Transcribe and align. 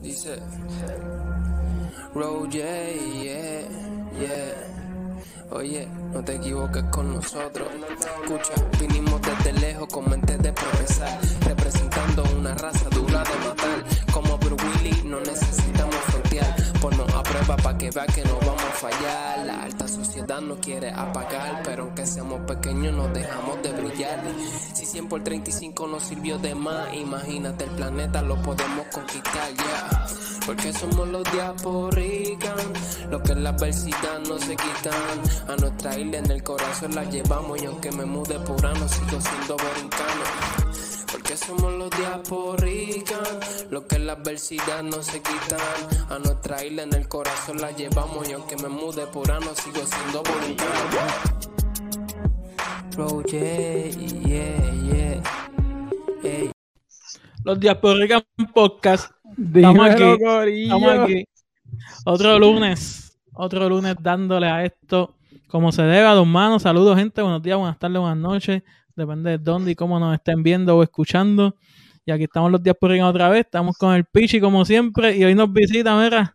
Dice, 0.00 0.38
Roger, 2.14 2.94
yeah, 3.22 3.68
yeah. 4.18 4.68
Oye, 5.50 5.88
no 6.12 6.22
te 6.22 6.34
equivoques 6.36 6.84
con 6.84 7.14
nosotros. 7.14 7.68
Escucha, 7.98 8.54
vinimos 8.78 9.20
desde 9.22 9.52
lejos 9.60 9.88
con 9.88 10.08
mente 10.08 10.36
de 10.36 10.52
progresar, 10.52 11.18
representando 11.46 12.24
una 12.38 12.54
raza 12.54 12.88
dura 12.90 13.24
de 13.24 13.48
matar. 13.48 13.84
Como 14.12 14.38
Bruce 14.38 14.64
Willy, 14.66 15.02
no 15.04 15.20
necesitamos 15.20 15.96
frontear. 15.96 16.67
Ponnos 16.80 17.12
a 17.12 17.22
prueba 17.22 17.56
para 17.56 17.76
que 17.76 17.90
vea 17.90 18.06
que 18.06 18.24
no 18.24 18.38
vamos 18.40 18.62
a 18.62 18.72
fallar. 18.72 19.46
La 19.46 19.62
alta 19.62 19.88
sociedad 19.88 20.40
nos 20.40 20.58
quiere 20.58 20.90
apagar, 20.90 21.62
pero 21.64 21.84
aunque 21.84 22.06
seamos 22.06 22.40
pequeños, 22.42 22.94
nos 22.94 23.12
dejamos 23.12 23.60
de 23.62 23.72
brillar. 23.72 24.22
Si 24.74 24.86
100 24.86 25.08
por 25.08 25.24
35 25.24 25.86
nos 25.88 26.04
sirvió 26.04 26.38
de 26.38 26.54
más, 26.54 26.94
imagínate 26.94 27.64
el 27.64 27.70
planeta, 27.70 28.22
lo 28.22 28.40
podemos 28.42 28.86
conquistar 28.92 29.52
ya. 29.54 30.06
Porque 30.46 30.72
somos 30.72 31.08
los 31.08 31.24
diasporican, 31.32 32.56
los 33.10 33.22
que 33.22 33.34
la 33.34 33.50
adversidad 33.50 34.20
no 34.28 34.38
se 34.38 34.56
quitan. 34.56 35.48
A 35.48 35.56
nuestra 35.56 35.98
isla 35.98 36.18
en 36.18 36.30
el 36.30 36.42
corazón 36.42 36.94
la 36.94 37.04
llevamos 37.04 37.60
y 37.60 37.66
aunque 37.66 37.90
me 37.92 38.04
mude 38.04 38.38
por 38.40 38.64
ano 38.64 38.88
sigo 38.88 39.20
siendo 39.20 39.56
borincano. 39.56 40.67
Porque 41.28 41.44
somos 41.44 41.74
los 41.74 41.90
diasporican, 41.90 43.18
los 43.70 43.84
que 43.84 43.98
la 43.98 44.14
adversidad 44.14 44.82
no 44.82 45.02
se 45.02 45.20
quitan. 45.20 45.60
A 46.08 46.18
nuestra 46.18 46.64
isla 46.64 46.84
en 46.84 46.94
el 46.94 47.06
corazón 47.06 47.60
la 47.60 47.70
llevamos 47.70 48.26
y 48.30 48.32
aunque 48.32 48.56
me 48.56 48.68
mude 48.70 49.06
por 49.08 49.30
ano 49.30 49.48
sigo 49.54 49.84
siendo. 49.84 50.22
Bro, 52.96 53.22
yeah, 53.24 53.90
yeah, 54.24 54.72
yeah. 54.84 55.22
Hey. 56.22 56.50
Los 57.44 57.60
Diasporican 57.60 58.22
Podcast. 58.54 59.12
Estamos 59.54 59.86
aquí, 59.86 60.62
estamos 60.62 60.98
aquí. 60.98 61.24
Otro 62.06 62.38
lunes, 62.38 63.18
otro 63.34 63.68
lunes 63.68 63.96
dándole 64.00 64.46
a 64.46 64.64
esto 64.64 65.14
como 65.48 65.72
se 65.72 65.82
debe 65.82 66.06
a 66.06 66.14
dos 66.14 66.26
manos. 66.26 66.62
Saludos, 66.62 66.96
gente. 66.96 67.20
Buenos 67.20 67.42
días, 67.42 67.58
buenas 67.58 67.78
tardes, 67.78 68.00
buenas 68.00 68.16
noches. 68.16 68.62
Depende 68.98 69.30
de 69.30 69.38
dónde 69.38 69.70
y 69.70 69.74
cómo 69.76 70.00
nos 70.00 70.12
estén 70.12 70.42
viendo 70.42 70.76
o 70.76 70.82
escuchando. 70.82 71.54
Y 72.04 72.10
aquí 72.10 72.24
estamos 72.24 72.50
los 72.50 72.60
Diasporican 72.60 73.06
otra 73.06 73.28
vez. 73.28 73.44
Estamos 73.44 73.78
con 73.78 73.94
el 73.94 74.04
Pichi 74.04 74.40
como 74.40 74.64
siempre. 74.64 75.16
Y 75.16 75.22
hoy 75.22 75.36
nos 75.36 75.52
visita, 75.52 75.96
mira, 76.02 76.34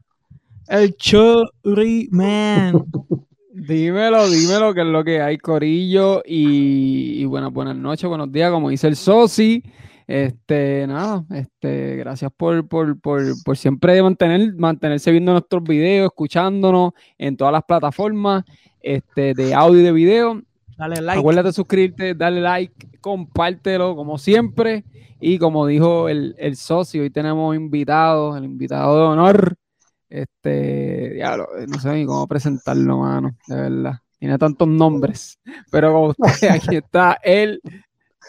el 0.69 0.95
Chori 0.95 2.07
Man. 2.09 2.85
Dímelo, 3.53 4.29
dímelo, 4.29 4.73
que 4.73 4.79
es 4.79 4.87
lo 4.87 5.03
que 5.03 5.21
hay, 5.21 5.37
Corillo. 5.37 6.23
Y, 6.25 7.21
y 7.21 7.25
buenas, 7.25 7.51
buenas 7.51 7.75
noches, 7.75 8.07
buenos 8.07 8.31
días, 8.31 8.49
como 8.49 8.69
dice 8.69 8.87
el 8.87 8.95
Sosi. 8.95 9.61
Este, 10.07 10.87
nada, 10.87 11.25
este, 11.31 11.97
gracias 11.97 12.31
por, 12.35 12.65
por, 12.67 12.99
por, 13.01 13.21
por 13.43 13.57
siempre 13.57 14.01
mantener, 14.01 14.53
mantenerse 14.55 15.11
viendo 15.11 15.33
nuestros 15.33 15.63
videos, 15.63 16.05
escuchándonos 16.05 16.93
en 17.17 17.35
todas 17.35 17.51
las 17.51 17.63
plataformas 17.63 18.45
este, 18.81 19.33
de 19.33 19.53
audio 19.53 19.81
y 19.81 19.83
de 19.83 19.91
video. 19.91 20.41
Dale 20.83 21.01
like. 21.01 21.19
Acuérdate 21.19 21.47
de 21.47 21.53
suscribirte, 21.53 22.13
dale 22.13 22.41
like, 22.41 22.99
compártelo 22.99 23.95
como 23.95 24.17
siempre. 24.17 24.83
Y 25.21 25.37
como 25.37 25.65
dijo 25.65 26.09
el, 26.09 26.35
el 26.37 26.57
socio, 26.57 27.03
hoy 27.03 27.09
tenemos 27.09 27.55
invitados, 27.55 28.37
el 28.37 28.43
invitado 28.43 28.97
de 28.97 29.05
honor. 29.05 29.55
Este, 30.09 31.11
diablo, 31.13 31.47
no 31.67 31.79
sé 31.79 31.93
ni 31.93 32.05
cómo 32.05 32.27
presentarlo, 32.27 32.97
mano, 32.97 33.37
de 33.47 33.55
verdad. 33.55 33.93
Tiene 34.19 34.37
tantos 34.37 34.67
nombres. 34.67 35.39
Pero 35.71 35.93
como 35.93 36.13
usted, 36.17 36.49
aquí 36.49 36.75
está 36.75 37.17
el 37.23 37.61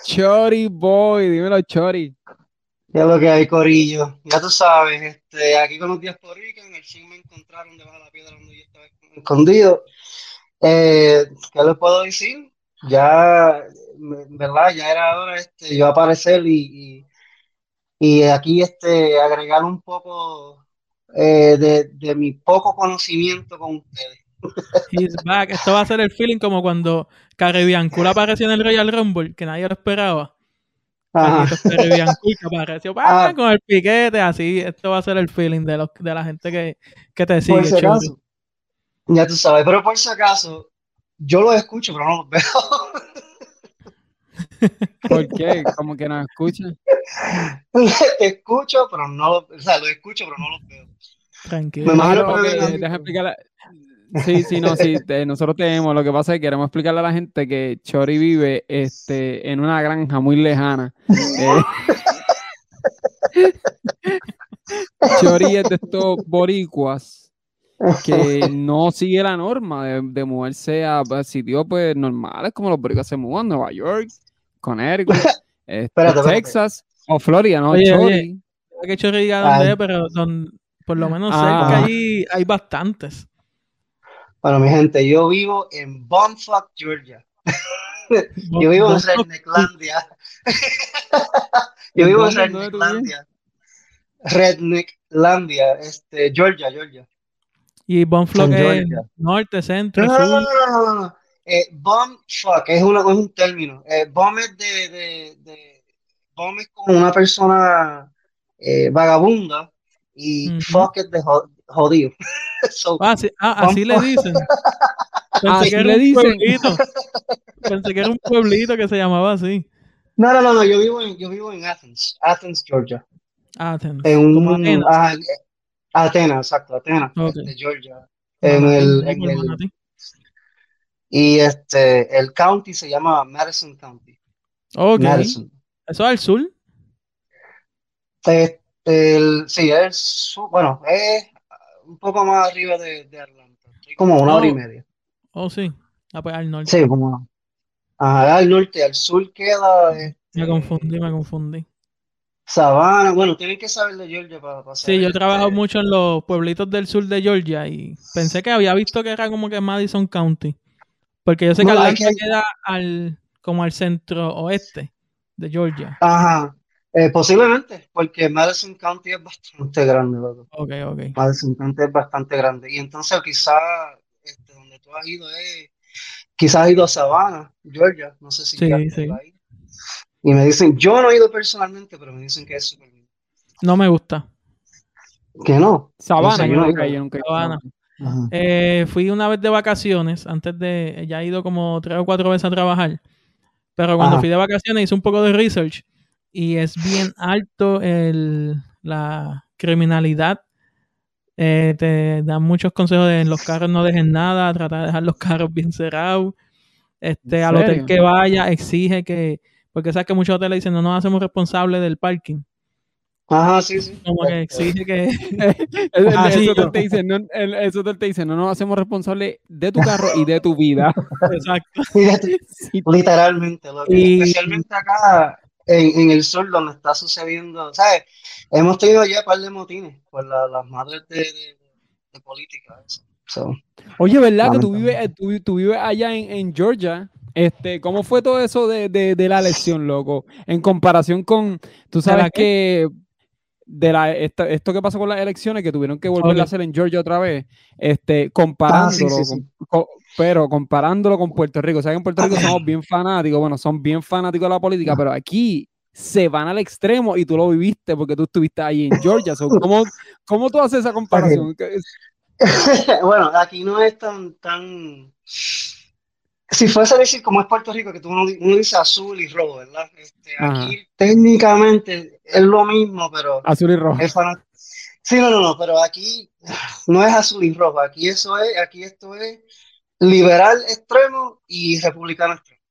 Chori 0.05 0.69
Boy. 0.69 1.31
Dímelo, 1.31 1.61
Chori. 1.63 2.15
Ya 2.87 3.05
lo 3.05 3.19
que 3.19 3.29
hay, 3.29 3.49
Corillo. 3.49 4.21
Ya 4.23 4.41
tú 4.41 4.49
sabes, 4.49 5.03
este, 5.03 5.59
aquí 5.59 5.81
con 5.81 5.89
los 5.89 6.01
días 6.01 6.17
por 6.19 6.37
Rica, 6.37 6.65
en 6.65 6.77
el 6.77 6.83
chin 6.83 7.09
me 7.09 7.17
encontraron 7.17 7.77
debajo 7.77 7.99
de 7.99 8.05
la 8.05 8.11
piedra 8.13 8.31
donde 8.31 8.57
yo 8.57 8.63
estaba 8.63 8.85
escondido. 9.17 9.83
Eh, 10.65 11.27
¿qué 11.53 11.63
les 11.63 11.77
puedo 11.77 12.03
decir? 12.03 12.51
Ya, 12.89 13.63
¿verdad? 14.31 14.75
Ya 14.75 14.91
era 14.91 15.21
hora 15.21 15.37
este, 15.37 15.77
yo 15.77 15.87
aparecer 15.87 16.47
y, 16.47 17.07
y, 18.01 18.19
y 18.21 18.23
aquí 18.25 18.63
este, 18.63 19.21
agregar 19.21 19.65
un 19.65 19.81
poco 19.83 20.65
eh, 21.15 21.57
de, 21.59 21.91
de 21.93 22.15
mi 22.15 22.33
poco 22.33 22.75
conocimiento 22.75 23.59
con 23.59 23.77
ustedes. 23.77 24.21
He's 24.91 25.15
back. 25.25 25.51
Esto 25.51 25.73
va 25.73 25.81
a 25.81 25.87
ser 25.87 26.01
el 26.01 26.11
feeling 26.11 26.39
como 26.39 26.63
cuando 26.63 27.09
Caribbean 27.37 27.89
Cool 27.89 28.07
apareció 28.07 28.47
en 28.47 28.53
el 28.53 28.65
Royal 28.65 28.93
Rumble, 28.93 29.35
que 29.35 29.47
nadie 29.47 29.69
lo 29.69 29.75
esperaba. 29.75 30.37
Ajá. 31.13 31.45
Carlitos 31.45 31.63
Caribbean 31.63 32.09
Cool 32.21 32.35
que 32.39 32.47
apareció 32.47 32.95
¡pam! 32.95 33.07
Ah. 33.07 33.33
con 33.35 33.51
el 33.51 33.61
piquete, 33.61 34.21
así. 34.21 34.61
Esto 34.61 34.91
va 34.91 34.99
a 34.99 35.03
ser 35.03 35.17
el 35.17 35.29
feeling 35.29 35.65
de, 35.65 35.79
los, 35.79 35.89
de 35.99 36.15
la 36.15 36.25
gente 36.25 36.51
que, 36.51 36.79
que 37.15 37.27
te 37.27 37.41
sigue, 37.41 37.59
Por 37.59 37.67
si 37.67 37.77
acaso. 37.77 38.21
Ya 39.07 39.27
tú 39.27 39.37
sabes, 39.37 39.65
pero 39.65 39.83
por 39.83 39.99
si 39.99 40.09
acaso, 40.09 40.71
yo 41.19 41.43
los 41.43 41.55
escucho, 41.55 41.93
pero 41.93 42.09
no 42.09 42.17
los 42.19 42.31
veo. 42.31 42.41
¿Por 45.09 45.29
qué? 45.29 45.63
Como 45.77 45.97
que 45.97 46.09
nos 46.09 46.27
escuchan. 46.29 46.79
Te 48.19 48.27
escucho, 48.27 48.89
pero 48.91 49.07
no 49.09 49.31
los, 49.31 49.51
o 49.51 49.61
sea, 49.61 49.79
los 49.79 49.91
escucho, 49.91 50.25
pero 50.25 50.37
no 50.39 50.51
los 50.51 50.67
veo. 50.67 50.87
Tranquilo. 51.45 51.87
Me 51.87 51.95
imagino 51.95 52.37
no, 52.37 52.43
que 52.43 52.87
explicarle. 52.87 53.37
Sí, 54.25 54.43
sí, 54.45 54.61
no, 54.61 54.77
sí, 54.77 54.97
te- 55.05 55.27
nosotros 55.27 55.57
tenemos, 55.57 55.93
lo 55.95 56.05
que 56.05 56.13
pasa 56.13 56.33
es 56.33 56.37
que 56.39 56.43
queremos 56.43 56.67
explicarle 56.67 57.01
a 57.01 57.03
la 57.03 57.13
gente 57.13 57.49
que 57.49 57.81
Chori 57.83 58.17
vive 58.17 58.65
este, 58.69 59.51
en 59.51 59.59
una 59.61 59.83
granja 59.83 60.21
muy 60.21 60.37
lejana. 60.37 60.95
Eh, 61.09 61.63
Chori 65.21 65.57
es 65.57 65.69
de 65.69 65.75
estos 65.75 66.19
boricuas 66.27 67.24
que 68.05 68.49
no 68.53 68.91
sigue 68.91 69.23
la 69.23 69.37
norma 69.37 69.87
de, 69.87 70.01
de 70.03 70.25
moverse 70.25 70.85
a 70.85 71.03
pues, 71.07 71.27
sitios 71.27 71.65
pues, 71.69 71.95
normales 71.97 72.53
como 72.53 72.71
los 72.71 72.81
boricuas 72.81 73.07
se 73.07 73.17
muevan, 73.17 73.49
Nueva 73.49 73.73
York, 73.73 74.09
Connecticut, 74.61 75.15
este, 75.67 75.85
Espérate, 75.85 76.19
espérate. 76.21 76.43
Texas 76.43 76.85
o 77.09 77.19
Florida, 77.19 77.61
¿no? 77.61 77.71
Oye, 77.71 77.85
Chori. 77.87 78.03
oye. 78.03 78.39
que 78.87 78.97
Chori 78.97 79.19
diga 79.23 79.41
dónde 79.59 79.77
pero 79.77 80.09
don- 80.11 80.51
por 80.87 80.97
lo 80.99 81.09
menos 81.09 81.31
Ah. 81.35 81.69
cerca 81.71 81.85
ahí 81.87 82.25
hay 82.31 82.45
bastantes. 82.45 83.27
Bueno, 84.43 84.59
mi 84.59 84.69
gente, 84.69 85.09
yo 85.09 85.29
vivo 85.29 85.69
en 85.73 86.07
Bumfuck, 86.07 86.69
Georgia. 86.77 87.25
Yo 88.61 88.69
vivo 88.69 88.93
en 88.93 89.01
Rednecklandia. 89.01 90.07
Yo 91.95 92.07
vivo 92.07 92.29
en. 92.29 92.35
Rednecklandia. 92.35 93.27
Rednecklandia, 94.23 95.73
este, 95.81 96.31
Georgia, 96.35 96.71
Georgia. 96.71 97.07
Y 97.87 98.05
Bonflock 98.05 98.51
es 98.53 98.87
norte, 99.17 99.61
centro, 99.63 100.07
No, 100.07 100.19
no, 100.19 100.41
no, 100.41 100.95
no. 101.03 101.17
Eh, 101.45 101.69
bumfuck 101.73 102.65
es, 102.69 102.83
una- 102.83 103.01
es 103.01 103.07
un 103.07 103.33
término. 103.35 103.83
Eh, 103.87 104.07
es 104.39 104.57
de, 104.57 104.89
de, 104.89 105.37
de- 105.41 105.85
bum 106.35 106.59
es 106.59 106.69
como 106.73 106.99
una 106.99 107.13
persona 107.13 108.11
eh, 108.59 108.89
vagabunda 108.91 109.71
y 110.15 110.49
Ujú. 110.49 110.61
fuck 110.63 110.97
es 110.97 111.11
de 111.11 111.23
jo- 111.23 111.51
jodido. 111.67 112.11
So, 112.71 112.97
Ah, 112.99 113.15
sí- 113.15 113.31
ah, 113.41 113.67
así 113.67 113.85
le 113.85 113.95
Bonflock. 113.95 114.05
dicen. 114.17 114.35
Pensé 115.43 115.69
que 115.71 115.77
era 115.77 115.95
un 115.95 116.15
pueblito. 116.15 116.77
Pensé 117.61 117.93
que 117.95 118.01
era 118.01 118.09
un 118.09 118.19
pueblito 118.23 118.77
que 118.77 118.89
se 118.89 118.97
llamaba 118.97 119.33
así. 119.33 119.67
no, 120.17 120.33
no, 120.33 120.41
no, 120.41 120.55
no, 120.55 120.65
yo 120.65 120.79
vivo 120.79 121.03
en, 121.03 121.17
yo 121.19 121.29
vivo 121.29 121.53
en 121.53 121.67
Athens, 121.67 122.17
Athens, 122.23 122.65
Georgia. 122.67 123.05
Athens. 123.59 124.01
En 124.05 124.19
un, 124.19 124.85
ah, 124.89 125.15
Atenas, 125.95 126.47
exacto, 126.47 126.77
Atenas, 126.77 127.13
de 127.15 127.55
Georgia. 127.57 128.09
En 128.41 128.65
Manatí, 128.65 128.85
el, 128.85 129.09
en 129.09 129.23
el, 129.31 129.73
y 131.09 131.39
este, 131.39 132.19
el 132.19 132.33
county 132.33 132.75
se 132.75 132.89
llama 132.91 133.25
Madison 133.25 133.77
County. 133.77 134.19
Ok. 134.77 135.01
Madison. 135.01 135.51
Eso 135.87 136.03
es 136.03 136.09
al 136.11 136.19
sur. 136.19 136.41
Este, 138.25 138.61
el, 138.85 139.45
sí, 139.49 139.71
es, 139.71 139.97
su- 139.97 140.49
bueno, 140.49 140.81
es 140.87 141.27
un 141.87 141.99
poco 141.99 142.25
más 142.25 142.49
arriba 142.51 142.77
de, 142.79 143.05
de 143.05 143.21
Atlanta. 143.21 143.71
Estoy 143.81 143.95
como 143.95 144.21
una 144.21 144.35
hora 144.37 144.47
y 144.47 144.51
Oh. 144.51 144.55
media. 144.55 144.85
Oh, 145.33 145.51
sí. 145.51 145.73
Ah, 146.13 146.23
pues 146.23 146.35
al 146.35 146.51
norte. 146.51 146.71
Sí, 146.71 146.87
como 146.89 147.29
ajá, 147.99 148.37
al 148.37 148.49
norte, 148.49 148.85
al 148.85 148.95
sur 148.95 149.33
queda 149.33 149.93
Me 149.93 150.07
este, 150.07 150.47
confundí, 150.47 150.99
me 151.01 151.11
confundí. 151.11 151.67
Sabana. 152.47 153.13
Bueno, 153.13 153.37
tienen 153.37 153.59
que 153.59 153.69
saber 153.69 153.97
de 153.97 154.09
Georgia 154.09 154.41
para, 154.41 154.63
para 154.63 154.77
Sí, 154.77 155.01
yo 155.01 155.09
he 155.09 155.13
trabajado 155.13 155.49
este, 155.49 155.57
mucho 155.57 155.81
en 155.81 155.91
los 155.91 156.25
pueblitos 156.25 156.69
del 156.71 156.87
sur 156.87 157.05
de 157.07 157.23
Georgia 157.23 157.67
y 157.67 157.95
pensé 158.15 158.43
que 158.43 158.51
había 158.51 158.75
visto 158.75 159.03
que 159.03 159.11
era 159.11 159.31
como 159.31 159.49
que 159.49 159.61
Madison 159.61 160.07
County. 160.07 160.57
Porque 161.25 161.47
yo 161.47 161.55
sé 161.55 161.63
que 161.63 161.73
No, 161.73 161.79
Atlanta 161.79 162.05
que- 162.11 162.17
queda 162.17 162.45
al, 162.65 163.19
como 163.41 163.63
al 163.63 163.73
centro 163.73 164.35
oeste 164.35 164.93
de 165.37 165.51
Georgia. 165.51 165.97
Ajá, 166.01 166.55
eh, 166.93 167.11
posiblemente, 167.11 167.89
porque 167.93 168.29
Madison 168.29 168.75
County 168.75 169.13
es 169.13 169.23
bastante 169.23 169.85
grande, 169.87 170.19
loco. 170.19 170.47
Ok, 170.53 170.71
ok. 170.87 171.01
Madison 171.17 171.55
County 171.55 171.83
es 171.83 171.93
bastante 171.93 172.37
grande. 172.37 172.71
Y 172.73 172.79
entonces 172.79 173.21
quizás 173.23 173.61
este, 174.23 174.53
donde 174.55 174.79
tú 174.81 174.95
has 174.95 175.07
ido 175.07 175.29
es, 175.31 175.71
quizás 176.37 176.63
has 176.63 176.71
ido 176.71 176.85
a 176.85 176.89
Savannah, 176.89 177.53
Georgia. 177.65 178.17
No 178.21 178.31
sé 178.31 178.45
si 178.47 178.59
Sí, 178.59 178.91
sí. 178.91 179.03
ahí. 179.03 179.34
Y 180.27 180.33
me 180.33 180.47
dicen, 180.47 180.77
yo 180.79 181.03
no 181.03 181.11
he 181.11 181.17
ido 181.17 181.31
personalmente, 181.31 181.99
pero 181.99 182.11
me 182.11 182.23
dicen 182.23 182.47
que 182.47 182.57
es 182.57 182.65
súper 182.65 182.89
lindo. 182.89 183.11
No 183.61 183.77
me 183.77 183.87
gusta. 183.89 184.27
¿Que 185.45 185.59
no? 185.59 185.93
Sabana, 185.99 186.47
yo 186.47 186.55
yo 186.55 186.61
no 186.61 186.67
nunca, 186.67 186.85
digo. 186.85 186.95
yo 186.95 187.01
nunca 187.01 187.19
he 187.19 187.21
ido 187.21 187.37
a 187.37 187.43
Sabana. 187.43 187.59
Eh, 188.31 188.87
fui 188.89 189.11
una 189.11 189.29
vez 189.29 189.41
de 189.43 189.51
vacaciones, 189.51 190.27
antes 190.27 190.59
de, 190.59 191.05
ya 191.07 191.23
he 191.23 191.27
ido 191.27 191.43
como 191.43 191.79
tres 191.83 191.99
o 191.99 192.07
cuatro 192.07 192.31
veces 192.31 192.47
a 192.47 192.51
trabajar, 192.51 193.01
pero 193.75 193.97
cuando 193.97 194.17
Ajá. 194.17 194.21
fui 194.21 194.31
de 194.31 194.37
vacaciones 194.37 194.85
hice 194.85 194.95
un 194.95 195.03
poco 195.03 195.23
de 195.23 195.33
research 195.35 195.85
y 196.33 196.57
es 196.57 196.75
bien 196.83 197.13
alto 197.17 197.83
el, 197.83 198.57
la 198.83 199.45
criminalidad. 199.59 200.41
Eh, 201.37 201.75
te 201.79 202.23
dan 202.23 202.43
muchos 202.43 202.73
consejos 202.73 203.09
de 203.09 203.21
en 203.21 203.29
los 203.29 203.43
carros 203.43 203.69
no 203.69 203.85
dejen 203.85 204.11
nada, 204.11 204.53
tratar 204.55 204.81
de 204.81 204.87
dejar 204.87 205.03
los 205.03 205.17
carros 205.17 205.53
bien 205.53 205.71
cerrados. 205.71 206.35
Este, 207.01 207.41
¿En 207.41 207.45
al 207.45 207.57
hotel 207.57 207.85
que 207.85 208.01
vaya 208.01 208.51
exige 208.51 209.05
que, 209.05 209.41
porque 209.75 209.93
sabes 209.93 210.07
que 210.07 210.15
muchos 210.15 210.37
hoteles 210.37 210.59
dicen 210.59 210.73
no 210.73 210.81
nos 210.81 210.97
hacemos 210.97 211.21
responsables 211.21 211.83
del 211.83 211.99
parking. 211.99 212.41
Ajá, 213.29 213.61
sí, 213.63 213.81
sí. 213.81 213.99
Como 214.05 214.23
que 214.27 214.43
exige 214.43 214.85
que 214.85 215.05
El- 215.93 216.07
el- 216.07 216.49
hotel 216.51 216.71
te 216.73 216.79
dice, 216.81 217.03
no, 217.03 217.17
el- 217.33 217.77
hotel 217.77 217.99
te 217.99 218.07
dice, 218.07 218.25
no 218.25 218.37
nos 218.37 218.53
hacemos 218.53 218.79
responsables 218.79 219.39
de 219.49 219.73
tu 219.73 219.81
carro 219.81 220.09
y 220.17 220.25
de 220.25 220.41
tu 220.41 220.55
vida. 220.57 220.95
exacto. 221.33 221.83
Sí. 221.93 222.83
literalmente, 222.87 223.69
loco. 223.69 223.87
Y- 223.93 224.21
especialmente 224.21 224.75
acá 224.75 225.39
en, 225.67 226.01
en 226.01 226.11
el 226.13 226.23
sur 226.23 226.49
donde 226.51 226.73
está 226.73 226.95
sucediendo, 226.95 227.73
¿sabes? 227.75 228.05
Hemos 228.51 228.79
tenido 228.79 229.05
ya 229.07 229.21
un 229.21 229.25
par 229.25 229.39
de 229.39 229.51
motines 229.51 229.97
por 230.11 230.25
la- 230.25 230.47
las 230.47 230.67
madres 230.67 231.03
de, 231.09 231.17
de- 231.19 231.59
de 232.13 232.21
política. 232.21 232.81
eso. 232.87 233.03
So, 233.27 233.55
Oye, 233.99 234.19
¿verdad 234.19 234.53
que 234.53 234.59
tú 234.59 234.75
vives, 234.75 234.97
eh, 235.01 235.09
tú, 235.09 235.41
tú 235.41 235.55
vives 235.57 235.79
allá 235.81 236.15
en, 236.15 236.31
en 236.31 236.55
Georgia? 236.55 237.11
Este, 237.35 237.81
¿cómo 237.81 238.03
fue 238.03 238.23
todo 238.23 238.39
eso 238.41 238.69
de, 238.69 238.89
de- 238.89 239.15
de 239.17 239.29
la 239.29 239.41
elección, 239.41 239.87
loco? 239.87 240.25
En 240.47 240.61
comparación 240.61 241.25
con, 241.25 241.61
tú 241.91 242.01
sabes 242.01 242.31
que 242.33 242.89
de 243.67 243.93
la, 243.93 244.13
esta- 244.15 244.49
esto 244.49 244.73
que 244.73 244.83
pasó 244.83 244.99
con 244.99 245.09
las 245.09 245.19
elecciones, 245.21 245.63
que 245.63 245.73
tuvieron 245.73 245.99
que 245.99 246.09
volver 246.09 246.39
a 246.41 246.45
hacer 246.45 246.61
en 246.61 246.73
Georgia 246.73 247.01
otra 247.01 247.19
vez, 247.19 247.47
este, 247.79 248.31
comparándolo, 248.31 249.17
Ah, 249.17 249.25
sí, 249.25 249.25
sí, 249.25 249.45
con- 249.59 249.67
con- 249.69 249.85
pero 250.17 250.49
comparándolo 250.49 251.19
con 251.19 251.33
Puerto 251.33 251.61
Rico. 251.61 251.81
O 251.81 251.83
sea, 251.83 251.91
que 251.93 251.97
en 251.97 252.03
Puerto 252.05 252.23
Rico 252.23 252.37
somos 252.37 252.65
bien 252.65 252.83
fanáticos, 252.83 253.41
bueno, 253.41 253.59
son 253.59 253.83
bien 253.83 254.01
fanáticos 254.03 254.47
de 254.47 254.51
la 254.55 254.61
política, 254.61 254.95
pero 254.97 255.11
aquí 255.11 255.69
se 255.93 256.29
van 256.29 256.47
al 256.49 256.59
extremo 256.59 257.17
y 257.17 257.25
tú 257.25 257.37
lo 257.37 257.49
viviste 257.49 257.97
porque 257.97 258.15
tú 258.15 258.25
estuviste 258.25 258.63
ahí 258.63 258.87
en 258.87 259.01
Georgia. 259.01 259.35
So, 259.35 259.49
¿cómo, 259.49 259.85
¿Cómo 260.25 260.51
tú 260.51 260.61
haces 260.61 260.81
esa 260.81 260.93
comparación? 260.93 261.57
Bueno, 263.03 263.31
aquí 263.35 263.65
no 263.65 263.81
es 263.81 263.97
tan, 263.99 264.35
tan... 264.35 265.13
Si 266.55 266.69
fuese 266.69 266.95
a 266.95 266.99
decir 266.99 267.23
como 267.23 267.41
es 267.41 267.47
Puerto 267.47 267.73
Rico, 267.73 267.93
que 267.93 268.01
tú 268.01 268.09
uno, 268.09 268.23
uno 268.23 268.57
dice 268.57 268.77
azul 268.77 269.21
y 269.21 269.29
rojo, 269.29 269.57
¿verdad? 269.57 269.91
Este, 269.97 270.33
aquí 270.39 270.87
técnicamente 270.97 272.21
es 272.25 272.43
lo 272.43 272.65
mismo, 272.65 273.11
pero 273.11 273.43
Azul 273.45 273.73
y 273.73 273.77
rojo. 273.77 274.01
Sí, 275.03 275.17
no, 275.17 275.29
no, 275.31 275.41
no, 275.41 275.59
pero 275.59 275.83
aquí 275.83 276.31
no 276.87 277.05
es 277.05 277.13
azul 277.13 277.45
y 277.45 277.53
rojo, 277.53 277.81
aquí 277.81 278.09
eso 278.09 278.39
es, 278.39 278.57
aquí 278.59 278.85
esto 278.85 279.15
es 279.15 279.41
liberal 280.01 280.63
extremo 280.63 281.43
y 281.47 281.79
republicano 281.81 282.35
extremo. 282.35 282.63